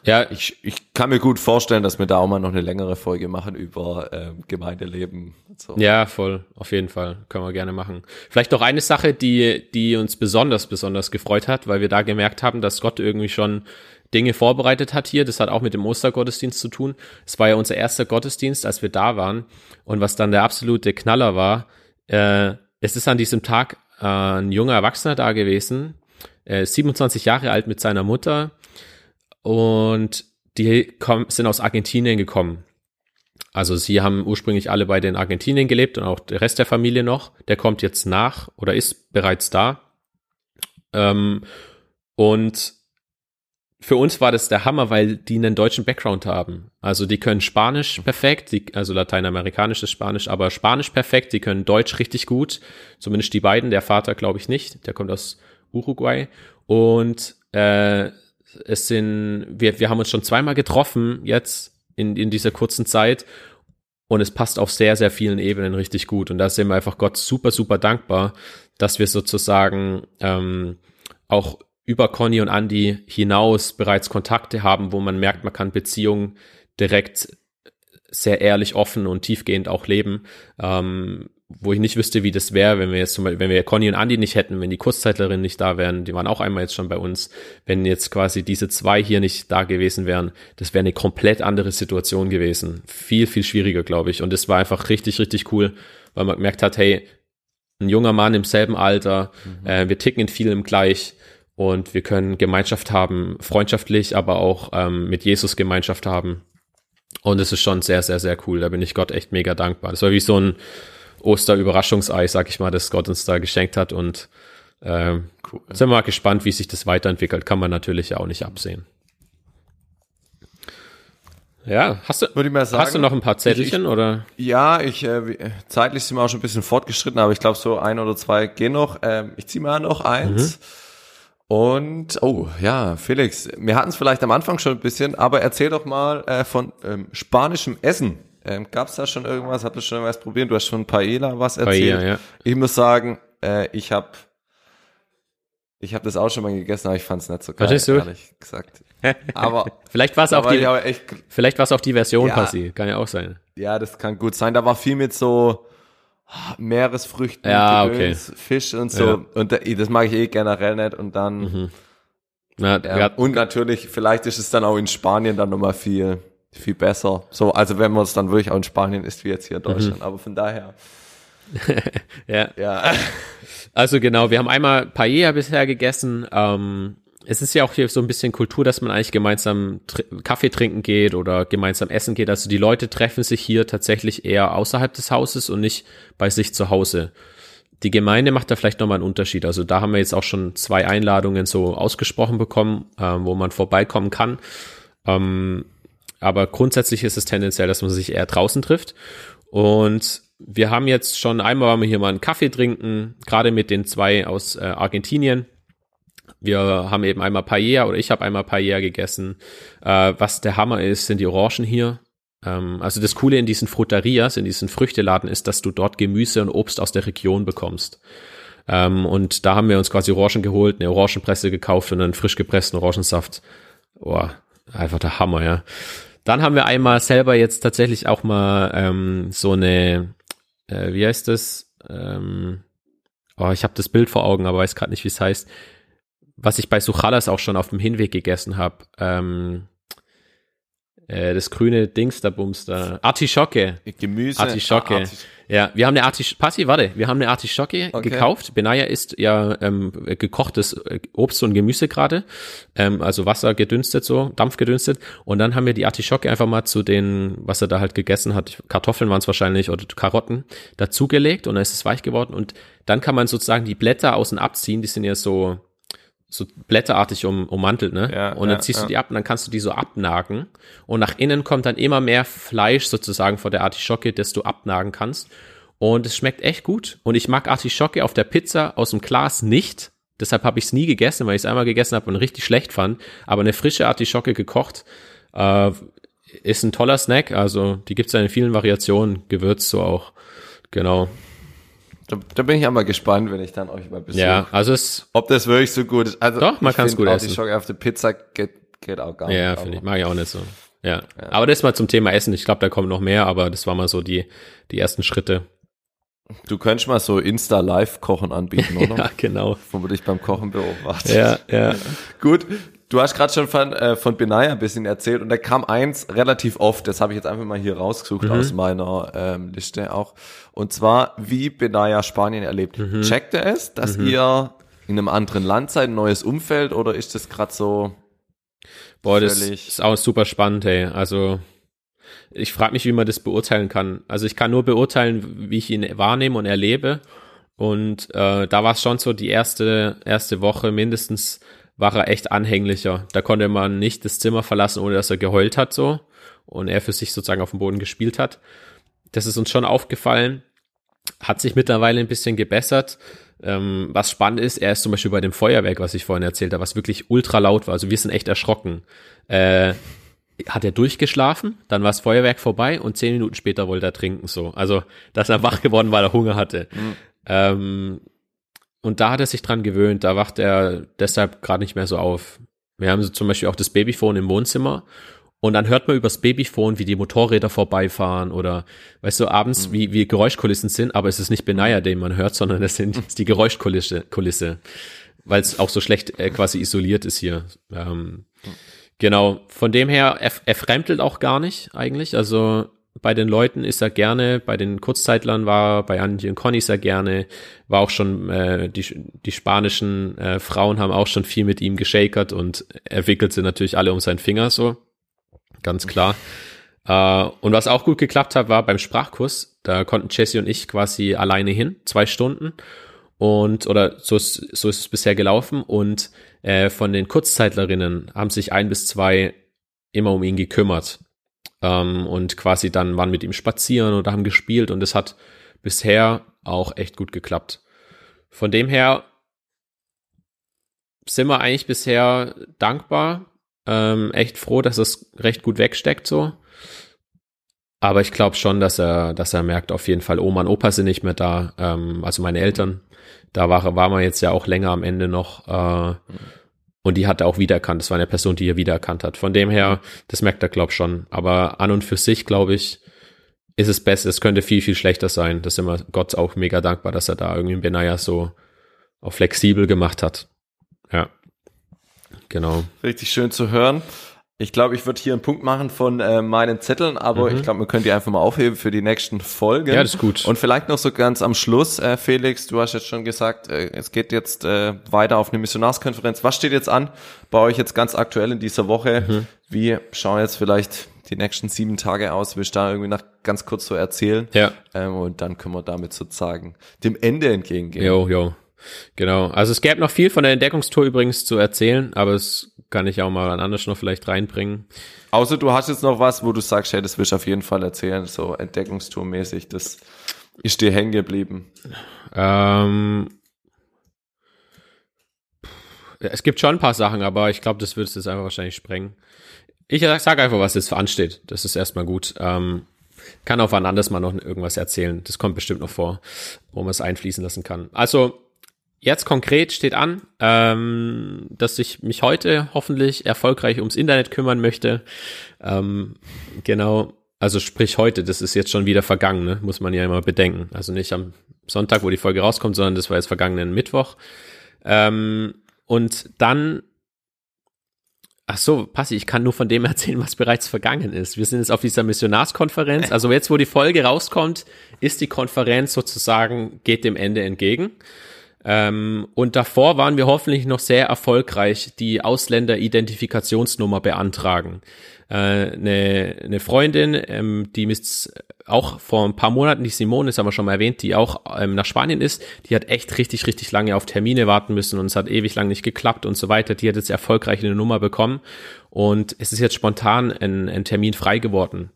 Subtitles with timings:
[0.09, 2.97] Ja, ich, ich kann mir gut vorstellen, dass wir da auch mal noch eine längere
[2.97, 5.35] Folge machen über äh, Gemeindeleben.
[5.59, 5.77] So.
[5.77, 7.19] Ja, voll, auf jeden Fall.
[7.29, 8.05] Können wir gerne machen.
[8.31, 12.43] Vielleicht noch eine Sache, die, die uns besonders, besonders gefreut hat, weil wir da gemerkt
[12.43, 13.65] haben, dass Gott irgendwie schon
[14.15, 15.27] Dinge vorbereitet hat hier.
[15.27, 16.95] Das hat auch mit dem Ostergottesdienst zu tun.
[17.27, 19.45] Es war ja unser erster Gottesdienst, als wir da waren.
[19.85, 21.67] Und was dann der absolute Knaller war,
[22.07, 25.97] äh, es ist an diesem Tag äh, ein junger Erwachsener da gewesen,
[26.47, 28.53] äh, 27 Jahre alt mit seiner Mutter
[29.49, 30.27] und
[30.59, 30.93] die
[31.29, 32.65] sind aus Argentinien gekommen.
[33.55, 37.03] Also sie haben ursprünglich alle bei den Argentinien gelebt und auch der Rest der Familie
[37.03, 37.33] noch.
[37.49, 39.81] Der kommt jetzt nach oder ist bereits da.
[40.93, 41.45] Ähm,
[42.15, 42.75] und
[43.81, 46.71] für uns war das der Hammer, weil die einen deutschen Background haben.
[46.83, 51.99] Also die können Spanisch perfekt, die, also lateinamerikanisches Spanisch, aber Spanisch perfekt, die können Deutsch
[51.99, 52.61] richtig gut.
[52.99, 55.41] Zumindest die beiden, der Vater glaube ich nicht, der kommt aus
[55.73, 56.29] Uruguay.
[56.67, 58.11] Und äh,
[58.67, 63.25] es sind, wir, wir haben uns schon zweimal getroffen jetzt in, in dieser kurzen Zeit
[64.09, 66.31] und es passt auf sehr, sehr vielen Ebenen richtig gut.
[66.31, 68.33] Und da sind wir einfach Gott super, super dankbar,
[68.79, 70.79] dass wir sozusagen ähm,
[71.29, 76.37] auch über Conny und Andy hinaus bereits Kontakte haben, wo man merkt, man kann Beziehungen
[76.79, 77.29] direkt
[78.11, 80.25] sehr ehrlich, offen und tiefgehend auch leben.
[80.59, 83.63] Ähm, wo ich nicht wüsste, wie das wäre, wenn wir jetzt zum Beispiel, wenn wir
[83.63, 86.65] Conny und Andy nicht hätten, wenn die Kurzzeitlerinnen nicht da wären, die waren auch einmal
[86.65, 87.31] jetzt schon bei uns,
[87.65, 91.73] wenn jetzt quasi diese zwei hier nicht da gewesen wären, das wäre eine komplett andere
[91.73, 92.83] Situation gewesen.
[92.87, 94.21] Viel, viel schwieriger, glaube ich.
[94.21, 95.73] Und das war einfach richtig, richtig cool,
[96.15, 97.07] weil man gemerkt hat, hey,
[97.81, 99.33] ein junger Mann im selben Alter.
[99.45, 99.67] Mhm.
[99.67, 101.15] Äh, wir ticken in vielem gleich
[101.55, 106.43] und wir können Gemeinschaft haben, freundschaftlich, aber auch ähm, mit Jesus Gemeinschaft haben.
[107.23, 108.61] Und es ist schon sehr, sehr, sehr cool.
[108.61, 109.93] Da bin ich Gott echt mega dankbar.
[109.93, 110.57] Das war wie so ein
[111.23, 113.93] Oster-Überraschungsei, sag ich mal, das Gott uns da geschenkt hat.
[113.93, 114.29] Und
[114.81, 115.15] äh,
[115.53, 115.61] cool.
[115.69, 117.47] sind wir mal gespannt, wie sich das weiterentwickelt.
[117.47, 118.87] Kann man natürlich auch nicht absehen.
[121.69, 124.25] Ja, hast du, Würde ich mal sagen, hast du noch ein paar Zettelchen ich, oder?
[124.37, 127.79] Ja, ich äh, zeitlich sind wir auch schon ein bisschen fortgeschritten, aber ich glaube so
[127.79, 129.01] ein oder zwei gehen noch.
[129.03, 130.59] Ähm, ich ziehe mal noch eins.
[130.59, 130.63] Mhm.
[131.49, 135.71] Und oh ja, Felix, wir hatten es vielleicht am Anfang schon ein bisschen, aber erzähl
[135.71, 138.19] doch mal äh, von ähm, spanischem Essen.
[138.49, 139.63] Ähm, Gab es da schon irgendwas?
[139.63, 140.51] Hattest du schon was probiert?
[140.51, 141.99] Du hast schon Paella was erzählt.
[141.99, 142.19] Paella, ja.
[142.45, 144.09] Ich muss sagen, äh, ich habe
[145.81, 147.89] ich habe das auch schon mal gegessen, aber ich fand es nicht so geil, Verstehst
[147.89, 147.93] du?
[147.93, 148.83] ehrlich gesagt.
[149.35, 152.75] Aber vielleicht war es auch die, echt, vielleicht war es auch die Version ja, passiert,
[152.75, 153.39] kann ja auch sein.
[153.55, 154.55] Ja, das kann gut sein.
[154.55, 155.67] Da war viel mit so
[156.59, 158.39] Meeresfrüchten, ja, Gedöns, okay.
[158.39, 159.05] Fisch und so.
[159.05, 159.25] Ja.
[159.35, 160.95] Und das mag ich eh generell nicht.
[160.95, 161.71] Und dann mhm.
[162.57, 163.07] Na, ja.
[163.15, 166.21] und natürlich, vielleicht ist es dann auch in Spanien dann nochmal viel
[166.59, 167.25] viel besser.
[167.31, 169.63] So, also wenn man es dann wirklich auch in Spanien isst, wie jetzt hier in
[169.63, 169.97] Deutschland.
[169.97, 170.03] Mhm.
[170.03, 170.75] Aber von daher.
[172.27, 172.51] ja.
[172.57, 172.93] ja.
[173.75, 176.27] Also genau, wir haben einmal Paella bisher gegessen.
[176.33, 180.03] Ähm, es ist ja auch hier so ein bisschen Kultur, dass man eigentlich gemeinsam tr
[180.25, 182.31] Kaffee trinken geht oder gemeinsam essen geht.
[182.31, 186.55] Also die Leute treffen sich hier tatsächlich eher außerhalb des Hauses und nicht bei sich
[186.55, 187.13] zu Hause.
[187.83, 189.45] Die Gemeinde macht da vielleicht nochmal einen Unterschied.
[189.45, 193.51] Also da haben wir jetzt auch schon zwei Einladungen so ausgesprochen bekommen, äh, wo man
[193.51, 194.39] vorbeikommen kann.
[195.07, 195.67] Ähm,
[196.21, 198.95] aber grundsätzlich ist es tendenziell, dass man sich eher draußen trifft.
[199.51, 203.71] Und wir haben jetzt schon einmal waren wir hier mal einen Kaffee trinken, gerade mit
[203.71, 205.47] den zwei aus äh, Argentinien.
[206.41, 209.37] Wir haben eben einmal Paella oder ich habe einmal Paella gegessen.
[209.83, 212.01] Äh, was der Hammer ist, sind die Orangen hier.
[212.45, 216.43] Ähm, also das Coole in diesen Fruterias, in diesen Früchteladen ist, dass du dort Gemüse
[216.43, 218.01] und Obst aus der Region bekommst.
[218.69, 222.37] Ähm, und da haben wir uns quasi Orangen geholt, eine Orangenpresse gekauft und einen frisch
[222.37, 223.43] gepressten Orangensaft.
[223.99, 224.35] Boah,
[224.73, 225.65] einfach der Hammer, ja.
[226.29, 230.15] Dann haben wir einmal selber jetzt tatsächlich auch mal ähm, so eine,
[230.67, 231.73] äh, wie heißt das?
[231.89, 232.65] Ähm,
[233.39, 235.49] oh, ich habe das Bild vor Augen, aber weiß gerade nicht, wie es heißt.
[236.37, 238.85] Was ich bei Suchalas auch schon auf dem Hinweg gegessen habe.
[238.99, 239.69] Ähm,
[241.09, 242.99] äh, das grüne Dings da Bums da.
[243.03, 243.81] Artischocke.
[243.99, 244.41] Gemüse.
[244.41, 244.95] Artischocke.
[244.95, 248.11] Ah, Artisch ja, wir haben eine Artischocke, Passi, warte, wir haben eine Artischocke okay.
[248.11, 248.53] gekauft.
[248.53, 252.25] Benaya isst ja ähm, gekochtes äh, Obst und Gemüse gerade,
[252.77, 254.99] ähm, also Wasser gedünstet so, Dampf gedünstet.
[255.25, 258.35] Und dann haben wir die Artischocke einfach mal zu den, was er da halt gegessen
[258.35, 260.45] hat, Kartoffeln waren es wahrscheinlich oder Karotten,
[260.77, 262.35] dazugelegt und dann ist es weich geworden.
[262.35, 262.53] Und
[262.85, 265.59] dann kann man sozusagen die Blätter außen abziehen, die sind ja so
[266.29, 268.11] so blätterartig um, ummantelt, ne?
[268.13, 270.47] Ja, und dann ja, ziehst du die ab und dann kannst du die so abnagen.
[270.87, 274.93] Und nach innen kommt dann immer mehr Fleisch sozusagen vor der Artischocke, das du abnagen
[274.93, 275.31] kannst.
[275.79, 276.99] Und es schmeckt echt gut.
[277.03, 279.93] Und ich mag Artischocke auf der Pizza aus dem Glas nicht.
[280.21, 282.73] Deshalb habe ich es nie gegessen, weil ich es einmal gegessen habe und richtig schlecht
[282.73, 283.01] fand.
[283.27, 284.85] Aber eine frische Artischocke gekocht
[285.33, 285.71] äh,
[286.43, 287.33] ist ein toller Snack.
[287.33, 290.13] Also die gibt's ja in vielen Variationen, Gewürz so auch.
[290.73, 291.09] Genau.
[292.09, 294.25] Da, da, bin ich ja mal gespannt, wenn ich dann euch mal besuche.
[294.25, 296.23] Ja, also es, ob das wirklich so gut ist.
[296.23, 297.29] Also doch, man kann es gut essen.
[297.29, 299.37] Die der Pizza geht, geht auch gar nicht.
[299.37, 300.41] Ja, finde ich, mag ich auch nicht so.
[300.83, 301.03] Ja.
[301.21, 301.33] ja.
[301.33, 302.33] Aber das mal zum Thema Essen.
[302.33, 304.27] Ich glaube, da kommt noch mehr, aber das war mal so die,
[304.71, 305.43] die ersten Schritte.
[306.47, 308.97] Du könntest mal so Insta-Live-Kochen anbieten, oder?
[308.97, 309.59] ja, genau.
[309.71, 311.15] Wo du dich beim Kochen beobachtest.
[311.15, 311.75] Ja, ja.
[312.21, 312.47] Gut,
[312.89, 316.07] Du hast gerade schon von, äh, von Benaya ein bisschen erzählt und da kam eins
[316.09, 318.33] relativ oft, das habe ich jetzt einfach mal hier rausgesucht mhm.
[318.33, 320.15] aus meiner ähm, Liste auch.
[320.53, 322.79] Und zwar, wie Benaya Spanien erlebt.
[322.79, 323.03] Mhm.
[323.03, 324.07] Checkt er es, dass mhm.
[324.07, 324.55] ihr
[324.87, 327.95] in einem anderen Land seid, ein neues Umfeld oder ist das gerade so?
[329.03, 330.87] Boah, das ist auch super spannend, ey.
[330.87, 331.41] Also
[332.31, 334.03] ich frage mich, wie man das beurteilen kann.
[334.09, 337.01] Also ich kann nur beurteilen, wie ich ihn wahrnehme und erlebe.
[337.57, 341.41] Und äh, da war es schon so die erste erste Woche mindestens
[341.79, 343.07] war er echt anhänglicher.
[343.13, 346.01] Da konnte man nicht das Zimmer verlassen, ohne dass er geheult hat so
[346.45, 348.41] und er für sich sozusagen auf dem Boden gespielt hat.
[349.13, 350.43] Das ist uns schon aufgefallen,
[351.21, 352.99] hat sich mittlerweile ein bisschen gebessert.
[353.43, 356.53] Ähm, was spannend ist, er ist zum Beispiel bei dem Feuerwerk, was ich vorhin erzählt
[356.53, 357.75] habe, was wirklich ultra laut war.
[357.75, 358.83] Also wir sind echt erschrocken.
[359.29, 359.75] Äh,
[360.47, 364.27] hat er durchgeschlafen, dann war das Feuerwerk vorbei und zehn Minuten später wollte er trinken
[364.27, 364.51] so.
[364.51, 366.69] Also, dass er wach geworden, weil er Hunger hatte.
[366.73, 366.97] Mhm.
[367.27, 368.01] Ähm,
[368.89, 371.99] und da hat er sich dran gewöhnt, da wacht er deshalb gerade nicht mehr so
[371.99, 372.41] auf.
[372.79, 374.85] Wir haben so zum Beispiel auch das Babyphone im Wohnzimmer
[375.41, 378.65] und dann hört man übers Babyphone, wie die Motorräder vorbeifahren oder,
[379.03, 379.73] weißt du, abends, mhm.
[379.73, 383.19] wie, wie Geräuschkulissen sind, aber es ist nicht Benaya, den man hört, sondern es sind
[383.19, 384.59] die Geräuschkulisse, Kulisse,
[385.25, 387.45] weil es auch so schlecht äh, quasi isoliert ist hier.
[387.71, 388.25] Ähm,
[388.99, 392.71] genau, von dem her, er, er fremdelt auch gar nicht eigentlich, also
[393.01, 396.69] bei den Leuten ist er gerne, bei den Kurzzeitlern war, bei Angie und Conny ist
[396.69, 397.27] er gerne,
[397.69, 398.85] war auch schon, äh, die,
[399.25, 403.43] die spanischen äh, Frauen haben auch schon viel mit ihm geschakert und er wickelt sie
[403.43, 404.77] natürlich alle um seinen Finger so,
[405.63, 406.15] ganz klar.
[406.87, 410.69] Äh, und was auch gut geklappt hat, war beim Sprachkurs, da konnten Jesse und ich
[410.69, 412.53] quasi alleine hin, zwei Stunden.
[413.19, 415.63] Und, oder so ist, so ist es bisher gelaufen.
[415.63, 416.11] Und
[416.43, 419.35] äh, von den Kurzzeitlerinnen haben sich ein bis zwei
[419.91, 421.01] immer um ihn gekümmert
[421.63, 425.17] ähm, und quasi dann waren mit ihm spazieren oder haben gespielt und es hat
[425.63, 427.63] bisher auch echt gut geklappt.
[428.31, 429.05] Von dem her
[431.09, 433.27] sind wir eigentlich bisher dankbar,
[433.67, 436.33] ähm, echt froh, dass es recht gut wegsteckt so.
[437.81, 440.73] Aber ich glaube schon, dass er, dass er merkt, auf jeden Fall, Oma und Opa
[440.73, 442.81] sind nicht mehr da, ähm, also meine Eltern.
[443.33, 445.47] Da war, war man jetzt ja auch länger am Ende noch.
[445.47, 445.95] Äh,
[446.83, 447.83] und die hat er auch wiedererkannt.
[447.83, 449.17] Das war eine Person, die er wiedererkannt hat.
[449.17, 451.07] Von dem her, das merkt er, glaube ich, schon.
[451.11, 452.81] Aber an und für sich, glaube ich,
[453.57, 454.09] ist es besser.
[454.09, 455.43] Es könnte viel, viel schlechter sein.
[455.43, 458.31] Das sind wir Gott auch mega dankbar, dass er da irgendwie Benaya so
[459.01, 460.29] auch flexibel gemacht hat.
[460.93, 461.11] Ja.
[462.29, 462.65] Genau.
[462.83, 463.83] Richtig schön zu hören.
[464.41, 467.37] Ich glaube, ich würde hier einen Punkt machen von äh, meinen Zetteln, aber mhm.
[467.37, 469.67] ich glaube, wir können die einfach mal aufheben für die nächsten Folgen.
[469.67, 470.25] Ja, das ist gut.
[470.27, 473.73] Und vielleicht noch so ganz am Schluss, äh, Felix, du hast jetzt schon gesagt, äh,
[473.73, 476.23] es geht jetzt äh, weiter auf eine Missionarskonferenz.
[476.23, 476.91] Was steht jetzt an
[477.33, 479.05] bei euch jetzt ganz aktuell in dieser Woche?
[479.09, 479.27] Mhm.
[479.49, 482.37] Wie schauen jetzt vielleicht die nächsten sieben Tage aus?
[482.37, 484.29] Willst du da irgendwie noch ganz kurz so erzählen?
[484.35, 484.53] Ja.
[484.73, 487.85] Ähm, und dann können wir damit sozusagen dem Ende entgegengehen.
[487.85, 488.35] Jo, jo.
[488.95, 489.29] Genau.
[489.29, 493.01] Also es gäbe noch viel von der Entdeckungstour übrigens zu erzählen, aber es kann ich
[493.03, 494.67] auch mal an anders noch vielleicht reinbringen.
[495.11, 497.43] Außer du hast jetzt noch was, wo du sagst, hey, das willst du auf jeden
[497.43, 499.79] Fall erzählen, so Entdeckungstour-mäßig, das
[500.43, 501.51] ist dir hängen geblieben.
[502.15, 503.09] Ähm,
[506.01, 508.55] es gibt schon ein paar Sachen, aber ich glaube, das würde es jetzt einfach wahrscheinlich
[508.55, 508.97] sprengen.
[509.67, 511.23] Ich sag einfach, was jetzt ansteht.
[511.27, 512.15] Das ist erstmal gut.
[512.19, 512.67] Ähm,
[513.25, 515.03] kann auch wann anders mal noch irgendwas erzählen.
[515.05, 516.01] Das kommt bestimmt noch vor,
[516.53, 517.69] wo man es einfließen lassen kann.
[517.73, 518.28] Also,
[518.81, 524.83] Jetzt konkret steht an, ähm, dass ich mich heute hoffentlich erfolgreich ums Internet kümmern möchte.
[525.41, 525.97] Ähm,
[526.45, 529.39] genau, also sprich heute, das ist jetzt schon wieder vergangen, ne?
[529.43, 530.49] muss man ja immer bedenken.
[530.55, 531.13] Also nicht am
[531.49, 533.97] Sonntag, wo die Folge rauskommt, sondern das war jetzt vergangenen Mittwoch.
[534.65, 535.35] Ähm,
[535.67, 536.63] und dann,
[538.29, 541.17] ach so, Passi, ich kann nur von dem erzählen, was bereits vergangen ist.
[541.17, 542.93] Wir sind jetzt auf dieser Missionarskonferenz.
[542.93, 544.45] Also jetzt, wo die Folge rauskommt,
[544.79, 547.73] ist die Konferenz sozusagen, geht dem Ende entgegen.
[548.45, 554.63] Ähm, und davor waren wir hoffentlich noch sehr erfolgreich, die Ausländeridentifikationsnummer beantragen.
[555.09, 558.13] Äh, eine, eine Freundin, ähm, die ist
[558.47, 561.23] auch vor ein paar Monaten, die Simone, das haben wir schon mal erwähnt, die auch
[561.39, 564.87] ähm, nach Spanien ist, die hat echt richtig, richtig lange auf Termine warten müssen und
[564.87, 566.55] es hat ewig lang nicht geklappt und so weiter.
[566.55, 568.21] Die hat jetzt erfolgreich eine Nummer bekommen
[568.71, 571.71] und es ist jetzt spontan ein, ein Termin frei geworden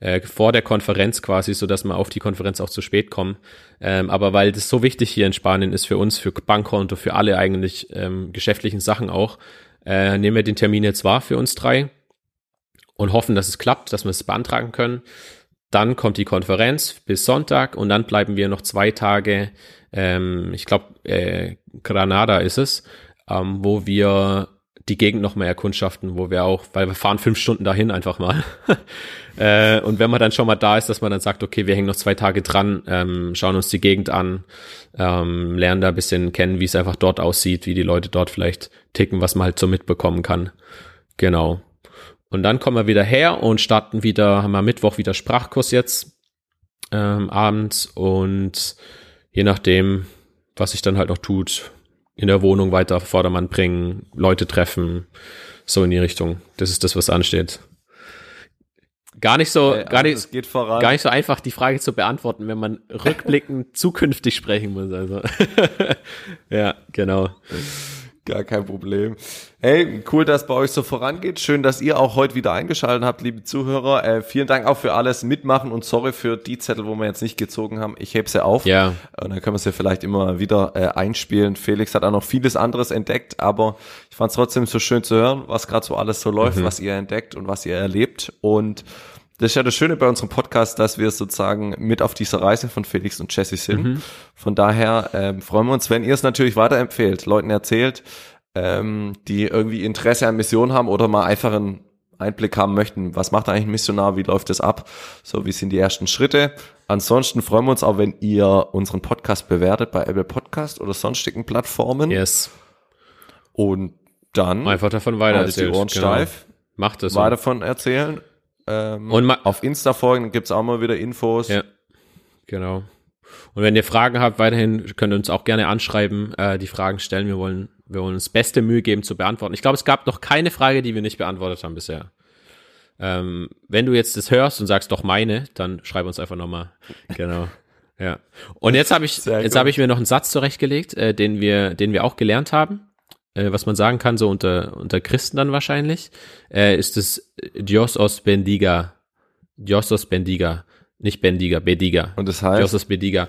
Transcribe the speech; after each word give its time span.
äh, 0.00 0.20
vor 0.20 0.52
der 0.52 0.62
Konferenz 0.62 1.22
quasi, 1.22 1.54
so 1.54 1.66
dass 1.66 1.84
wir 1.84 1.96
auf 1.96 2.10
die 2.10 2.18
Konferenz 2.18 2.60
auch 2.60 2.70
zu 2.70 2.82
spät 2.82 3.10
kommen. 3.10 3.36
Ähm, 3.80 4.10
aber 4.10 4.32
weil 4.32 4.52
das 4.52 4.68
so 4.68 4.82
wichtig 4.82 5.10
hier 5.10 5.26
in 5.26 5.32
Spanien 5.32 5.72
ist 5.72 5.86
für 5.86 5.96
uns, 5.96 6.18
für 6.18 6.32
Bankkonto, 6.32 6.96
für 6.96 7.14
alle 7.14 7.38
eigentlich 7.38 7.88
ähm, 7.92 8.32
geschäftlichen 8.32 8.80
Sachen 8.80 9.10
auch, 9.10 9.38
äh, 9.84 10.18
nehmen 10.18 10.36
wir 10.36 10.42
den 10.42 10.56
Termin 10.56 10.84
jetzt 10.84 11.04
wahr 11.04 11.20
für 11.20 11.38
uns 11.38 11.54
drei 11.54 11.90
und 12.96 13.12
hoffen, 13.12 13.34
dass 13.34 13.48
es 13.48 13.58
klappt, 13.58 13.92
dass 13.92 14.04
wir 14.04 14.10
es 14.10 14.24
beantragen 14.24 14.72
können. 14.72 15.02
Dann 15.70 15.96
kommt 15.96 16.16
die 16.16 16.24
Konferenz 16.24 17.00
bis 17.04 17.24
Sonntag 17.24 17.76
und 17.76 17.88
dann 17.88 18.04
bleiben 18.04 18.36
wir 18.36 18.48
noch 18.48 18.62
zwei 18.62 18.90
Tage, 18.90 19.50
ähm, 19.92 20.52
ich 20.52 20.64
glaube, 20.64 20.94
äh, 21.04 21.56
Granada 21.82 22.38
ist 22.38 22.58
es, 22.58 22.84
ähm, 23.28 23.64
wo 23.64 23.86
wir 23.86 24.48
die 24.88 24.96
Gegend 24.96 25.20
noch 25.20 25.34
mal 25.34 25.46
erkundschaften, 25.46 26.16
wo 26.16 26.30
wir 26.30 26.44
auch, 26.44 26.64
weil 26.72 26.86
wir 26.86 26.94
fahren 26.94 27.18
fünf 27.18 27.38
Stunden 27.38 27.64
dahin 27.64 27.90
einfach 27.90 28.20
mal. 28.20 28.44
äh, 29.36 29.80
und 29.80 29.98
wenn 29.98 30.10
man 30.10 30.20
dann 30.20 30.30
schon 30.30 30.46
mal 30.46 30.54
da 30.54 30.78
ist, 30.78 30.88
dass 30.88 31.00
man 31.00 31.10
dann 31.10 31.20
sagt, 31.20 31.42
okay, 31.42 31.66
wir 31.66 31.74
hängen 31.74 31.88
noch 31.88 31.96
zwei 31.96 32.14
Tage 32.14 32.42
dran, 32.42 32.82
ähm, 32.86 33.34
schauen 33.34 33.56
uns 33.56 33.68
die 33.68 33.80
Gegend 33.80 34.10
an, 34.10 34.44
ähm, 34.96 35.58
lernen 35.58 35.80
da 35.80 35.88
ein 35.88 35.94
bisschen 35.96 36.32
kennen, 36.32 36.60
wie 36.60 36.64
es 36.66 36.76
einfach 36.76 36.94
dort 36.94 37.18
aussieht, 37.18 37.66
wie 37.66 37.74
die 37.74 37.82
Leute 37.82 38.10
dort 38.10 38.30
vielleicht 38.30 38.70
ticken, 38.92 39.20
was 39.20 39.34
man 39.34 39.46
halt 39.46 39.58
so 39.58 39.66
mitbekommen 39.66 40.22
kann. 40.22 40.50
Genau. 41.16 41.60
Und 42.28 42.44
dann 42.44 42.60
kommen 42.60 42.76
wir 42.76 42.86
wieder 42.86 43.04
her 43.04 43.42
und 43.42 43.60
starten 43.60 44.04
wieder, 44.04 44.42
haben 44.42 44.52
wir 44.52 44.62
Mittwoch 44.62 44.98
wieder 44.98 45.14
Sprachkurs 45.14 45.72
jetzt 45.72 46.16
ähm, 46.92 47.28
abends 47.30 47.86
und 47.86 48.76
je 49.32 49.42
nachdem, 49.42 50.06
was 50.54 50.70
sich 50.72 50.82
dann 50.82 50.96
halt 50.96 51.08
noch 51.08 51.18
tut, 51.18 51.72
in 52.16 52.28
der 52.28 52.42
Wohnung 52.42 52.72
weiter 52.72 52.96
auf 52.96 53.04
Vordermann 53.04 53.48
bringen, 53.48 54.06
Leute 54.14 54.46
treffen, 54.46 55.06
so 55.66 55.84
in 55.84 55.90
die 55.90 55.98
Richtung. 55.98 56.40
Das 56.56 56.70
ist 56.70 56.82
das, 56.82 56.96
was 56.96 57.10
ansteht. 57.10 57.60
Gar 59.20 59.38
nicht 59.38 59.50
so, 59.50 59.74
äh, 59.74 59.84
gar 59.84 60.02
nicht, 60.02 60.30
gar 60.52 60.92
nicht 60.92 61.00
so 61.00 61.08
einfach, 61.08 61.40
die 61.40 61.50
Frage 61.50 61.80
zu 61.80 61.94
beantworten, 61.94 62.48
wenn 62.48 62.58
man 62.58 62.80
rückblickend 62.90 63.76
zukünftig 63.76 64.34
sprechen 64.34 64.72
muss. 64.72 64.92
Also, 64.92 65.22
ja, 66.50 66.74
genau. 66.92 67.30
Gar 68.26 68.42
kein 68.42 68.66
Problem. 68.66 69.14
Hey, 69.60 70.02
cool, 70.10 70.24
dass 70.24 70.48
bei 70.48 70.54
euch 70.54 70.72
so 70.72 70.82
vorangeht. 70.82 71.38
Schön, 71.38 71.62
dass 71.62 71.80
ihr 71.80 71.98
auch 71.98 72.16
heute 72.16 72.34
wieder 72.34 72.52
eingeschaltet 72.52 73.04
habt, 73.06 73.22
liebe 73.22 73.44
Zuhörer. 73.44 74.04
Äh, 74.04 74.22
vielen 74.22 74.48
Dank 74.48 74.66
auch 74.66 74.76
für 74.76 74.94
alles 74.94 75.22
Mitmachen 75.22 75.70
und 75.70 75.84
sorry 75.84 76.12
für 76.12 76.36
die 76.36 76.58
Zettel, 76.58 76.86
wo 76.86 76.96
wir 76.96 77.06
jetzt 77.06 77.22
nicht 77.22 77.38
gezogen 77.38 77.78
haben. 77.78 77.94
Ich 78.00 78.14
heb 78.14 78.28
sie 78.28 78.44
auf. 78.44 78.66
Ja. 78.66 78.94
Und 79.22 79.30
dann 79.30 79.40
können 79.40 79.54
wir 79.54 79.60
sie 79.60 79.70
vielleicht 79.70 80.02
immer 80.02 80.40
wieder 80.40 80.72
äh, 80.74 80.88
einspielen. 80.88 81.54
Felix 81.54 81.94
hat 81.94 82.02
auch 82.02 82.10
noch 82.10 82.24
vieles 82.24 82.56
anderes 82.56 82.90
entdeckt, 82.90 83.38
aber 83.38 83.76
ich 84.10 84.16
fand 84.16 84.30
es 84.30 84.34
trotzdem 84.34 84.66
so 84.66 84.80
schön 84.80 85.04
zu 85.04 85.14
hören, 85.14 85.44
was 85.46 85.68
gerade 85.68 85.86
so 85.86 85.94
alles 85.94 86.20
so 86.20 86.32
läuft, 86.32 86.58
mhm. 86.58 86.64
was 86.64 86.80
ihr 86.80 86.94
entdeckt 86.94 87.36
und 87.36 87.46
was 87.46 87.64
ihr 87.64 87.76
erlebt. 87.76 88.32
Und 88.40 88.84
das 89.38 89.50
ist 89.50 89.54
ja 89.54 89.62
das 89.62 89.74
Schöne 89.74 89.96
bei 89.96 90.08
unserem 90.08 90.30
Podcast, 90.30 90.78
dass 90.78 90.96
wir 90.96 91.10
sozusagen 91.10 91.74
mit 91.78 92.00
auf 92.00 92.14
dieser 92.14 92.40
Reise 92.40 92.68
von 92.68 92.84
Felix 92.84 93.20
und 93.20 93.34
Jesse 93.36 93.56
sind. 93.56 93.84
Mhm. 93.84 94.02
Von 94.34 94.54
daher 94.54 95.10
ähm, 95.12 95.42
freuen 95.42 95.66
wir 95.66 95.74
uns, 95.74 95.90
wenn 95.90 96.04
ihr 96.04 96.14
es 96.14 96.22
natürlich 96.22 96.56
weiterempfehlt, 96.56 97.26
Leuten 97.26 97.50
erzählt, 97.50 98.02
ähm, 98.54 99.12
die 99.28 99.44
irgendwie 99.44 99.84
Interesse 99.84 100.26
an 100.26 100.36
Mission 100.36 100.72
haben 100.72 100.88
oder 100.88 101.06
mal 101.06 101.24
einfach 101.24 101.52
einen 101.52 101.84
Einblick 102.18 102.56
haben 102.56 102.72
möchten, 102.72 103.14
was 103.14 103.30
macht 103.30 103.50
eigentlich 103.50 103.66
ein 103.66 103.70
Missionar, 103.70 104.16
wie 104.16 104.22
läuft 104.22 104.48
es 104.48 104.62
ab, 104.62 104.88
so 105.22 105.44
wie 105.44 105.52
sind 105.52 105.68
die 105.68 105.78
ersten 105.78 106.06
Schritte. 106.06 106.52
Ansonsten 106.88 107.42
freuen 107.42 107.66
wir 107.66 107.72
uns 107.72 107.82
auch, 107.82 107.98
wenn 107.98 108.14
ihr 108.20 108.68
unseren 108.72 109.02
Podcast 109.02 109.50
bewertet 109.50 109.90
bei 109.90 110.04
Apple 110.04 110.24
Podcast 110.24 110.80
oder 110.80 110.94
sonstigen 110.94 111.44
Plattformen. 111.44 112.10
Yes. 112.10 112.50
Und 113.52 113.92
dann 114.32 114.66
einfach 114.66 114.88
davon 114.88 115.18
weiter 115.18 115.40
erzählen. 115.40 115.72
Die 115.72 115.78
Ohren 115.78 115.88
genau. 115.88 116.06
steif. 116.06 116.46
Macht 116.76 117.02
es. 117.02 117.14
Weiter 117.14 117.30
davon 117.30 117.60
erzählen 117.60 118.22
ähm, 118.66 119.10
Und 119.10 119.30
auf 119.30 119.62
Insta 119.62 119.92
folgen, 119.92 120.32
gibt's 120.32 120.50
auch 120.50 120.62
mal 120.62 120.80
wieder 120.80 120.96
Infos. 120.96 121.48
Ja, 121.48 121.62
genau. 122.46 122.84
Und 123.54 123.62
wenn 123.62 123.76
ihr 123.76 123.84
Fragen 123.84 124.20
habt, 124.20 124.38
weiterhin 124.38 124.94
könnt 124.96 125.12
ihr 125.12 125.16
uns 125.16 125.30
auch 125.30 125.44
gerne 125.44 125.68
anschreiben, 125.68 126.34
äh, 126.34 126.58
die 126.58 126.66
Fragen 126.66 126.98
stellen. 126.98 127.26
Wir 127.26 127.38
wollen, 127.38 127.68
wir 127.86 128.02
wollen 128.02 128.14
uns 128.14 128.28
beste 128.28 128.62
Mühe 128.62 128.82
geben 128.82 129.02
zu 129.02 129.16
beantworten. 129.16 129.54
Ich 129.54 129.62
glaube, 129.62 129.76
es 129.76 129.84
gab 129.84 130.06
noch 130.06 130.20
keine 130.20 130.50
Frage, 130.50 130.82
die 130.82 130.94
wir 130.94 131.02
nicht 131.02 131.18
beantwortet 131.18 131.62
haben 131.64 131.74
bisher. 131.74 132.12
Ähm, 132.98 133.48
wenn 133.68 133.86
du 133.86 133.92
jetzt 133.92 134.16
das 134.16 134.30
hörst 134.30 134.60
und 134.60 134.66
sagst 134.66 134.90
doch 134.90 135.02
meine, 135.02 135.44
dann 135.54 135.80
schreib 135.82 136.06
uns 136.06 136.18
einfach 136.18 136.36
nochmal. 136.36 136.72
Genau. 137.16 137.48
Ja. 137.98 138.18
Und 138.54 138.74
jetzt 138.74 138.90
habe 138.90 139.04
ich, 139.04 139.12
Sehr 139.22 139.42
jetzt 139.42 139.56
habe 139.56 139.70
ich 139.70 139.78
mir 139.78 139.86
noch 139.86 139.96
einen 139.96 140.06
Satz 140.06 140.30
zurechtgelegt, 140.30 140.94
äh, 140.94 141.14
den 141.14 141.40
wir, 141.40 141.74
den 141.74 141.92
wir 141.92 142.04
auch 142.04 142.16
gelernt 142.16 142.52
haben, 142.52 142.85
äh, 143.36 143.52
was 143.52 143.66
man 143.66 143.76
sagen 143.76 143.98
kann, 143.98 144.16
so 144.16 144.28
unter, 144.28 144.76
unter 144.76 145.00
Christen 145.00 145.36
dann 145.36 145.52
wahrscheinlich, 145.52 146.10
äh, 146.52 146.76
ist 146.76 146.96
es 146.96 147.34
Dios 147.54 147.96
os 147.96 148.22
bendiga. 148.22 148.94
Dios 149.56 149.92
os 149.92 150.06
bendiga. 150.06 150.64
Nicht 150.98 151.20
bendiga, 151.20 151.60
bediga. 151.60 152.12
Und 152.16 152.28
das 152.28 152.40
Dios 152.40 152.50
heißt, 152.50 152.74
os 152.74 152.84
bendiga. 152.86 153.28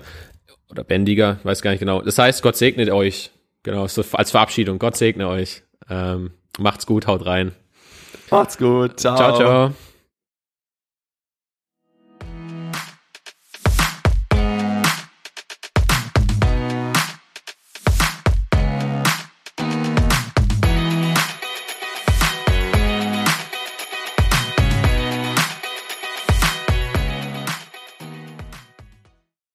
Oder 0.70 0.84
bendiga, 0.84 1.38
weiß 1.42 1.62
gar 1.62 1.70
nicht 1.70 1.80
genau. 1.80 2.00
Das 2.02 2.18
heißt, 2.18 2.42
Gott 2.42 2.56
segnet 2.56 2.90
euch. 2.90 3.30
Genau, 3.62 3.86
so 3.86 4.02
als 4.12 4.30
Verabschiedung. 4.30 4.78
Gott 4.78 4.96
segne 4.96 5.28
euch. 5.28 5.62
Ähm, 5.90 6.32
macht's 6.58 6.86
gut, 6.86 7.06
haut 7.06 7.26
rein. 7.26 7.52
macht's 8.30 8.56
gut. 8.56 8.98
Ciao, 9.00 9.36
ciao. 9.36 9.72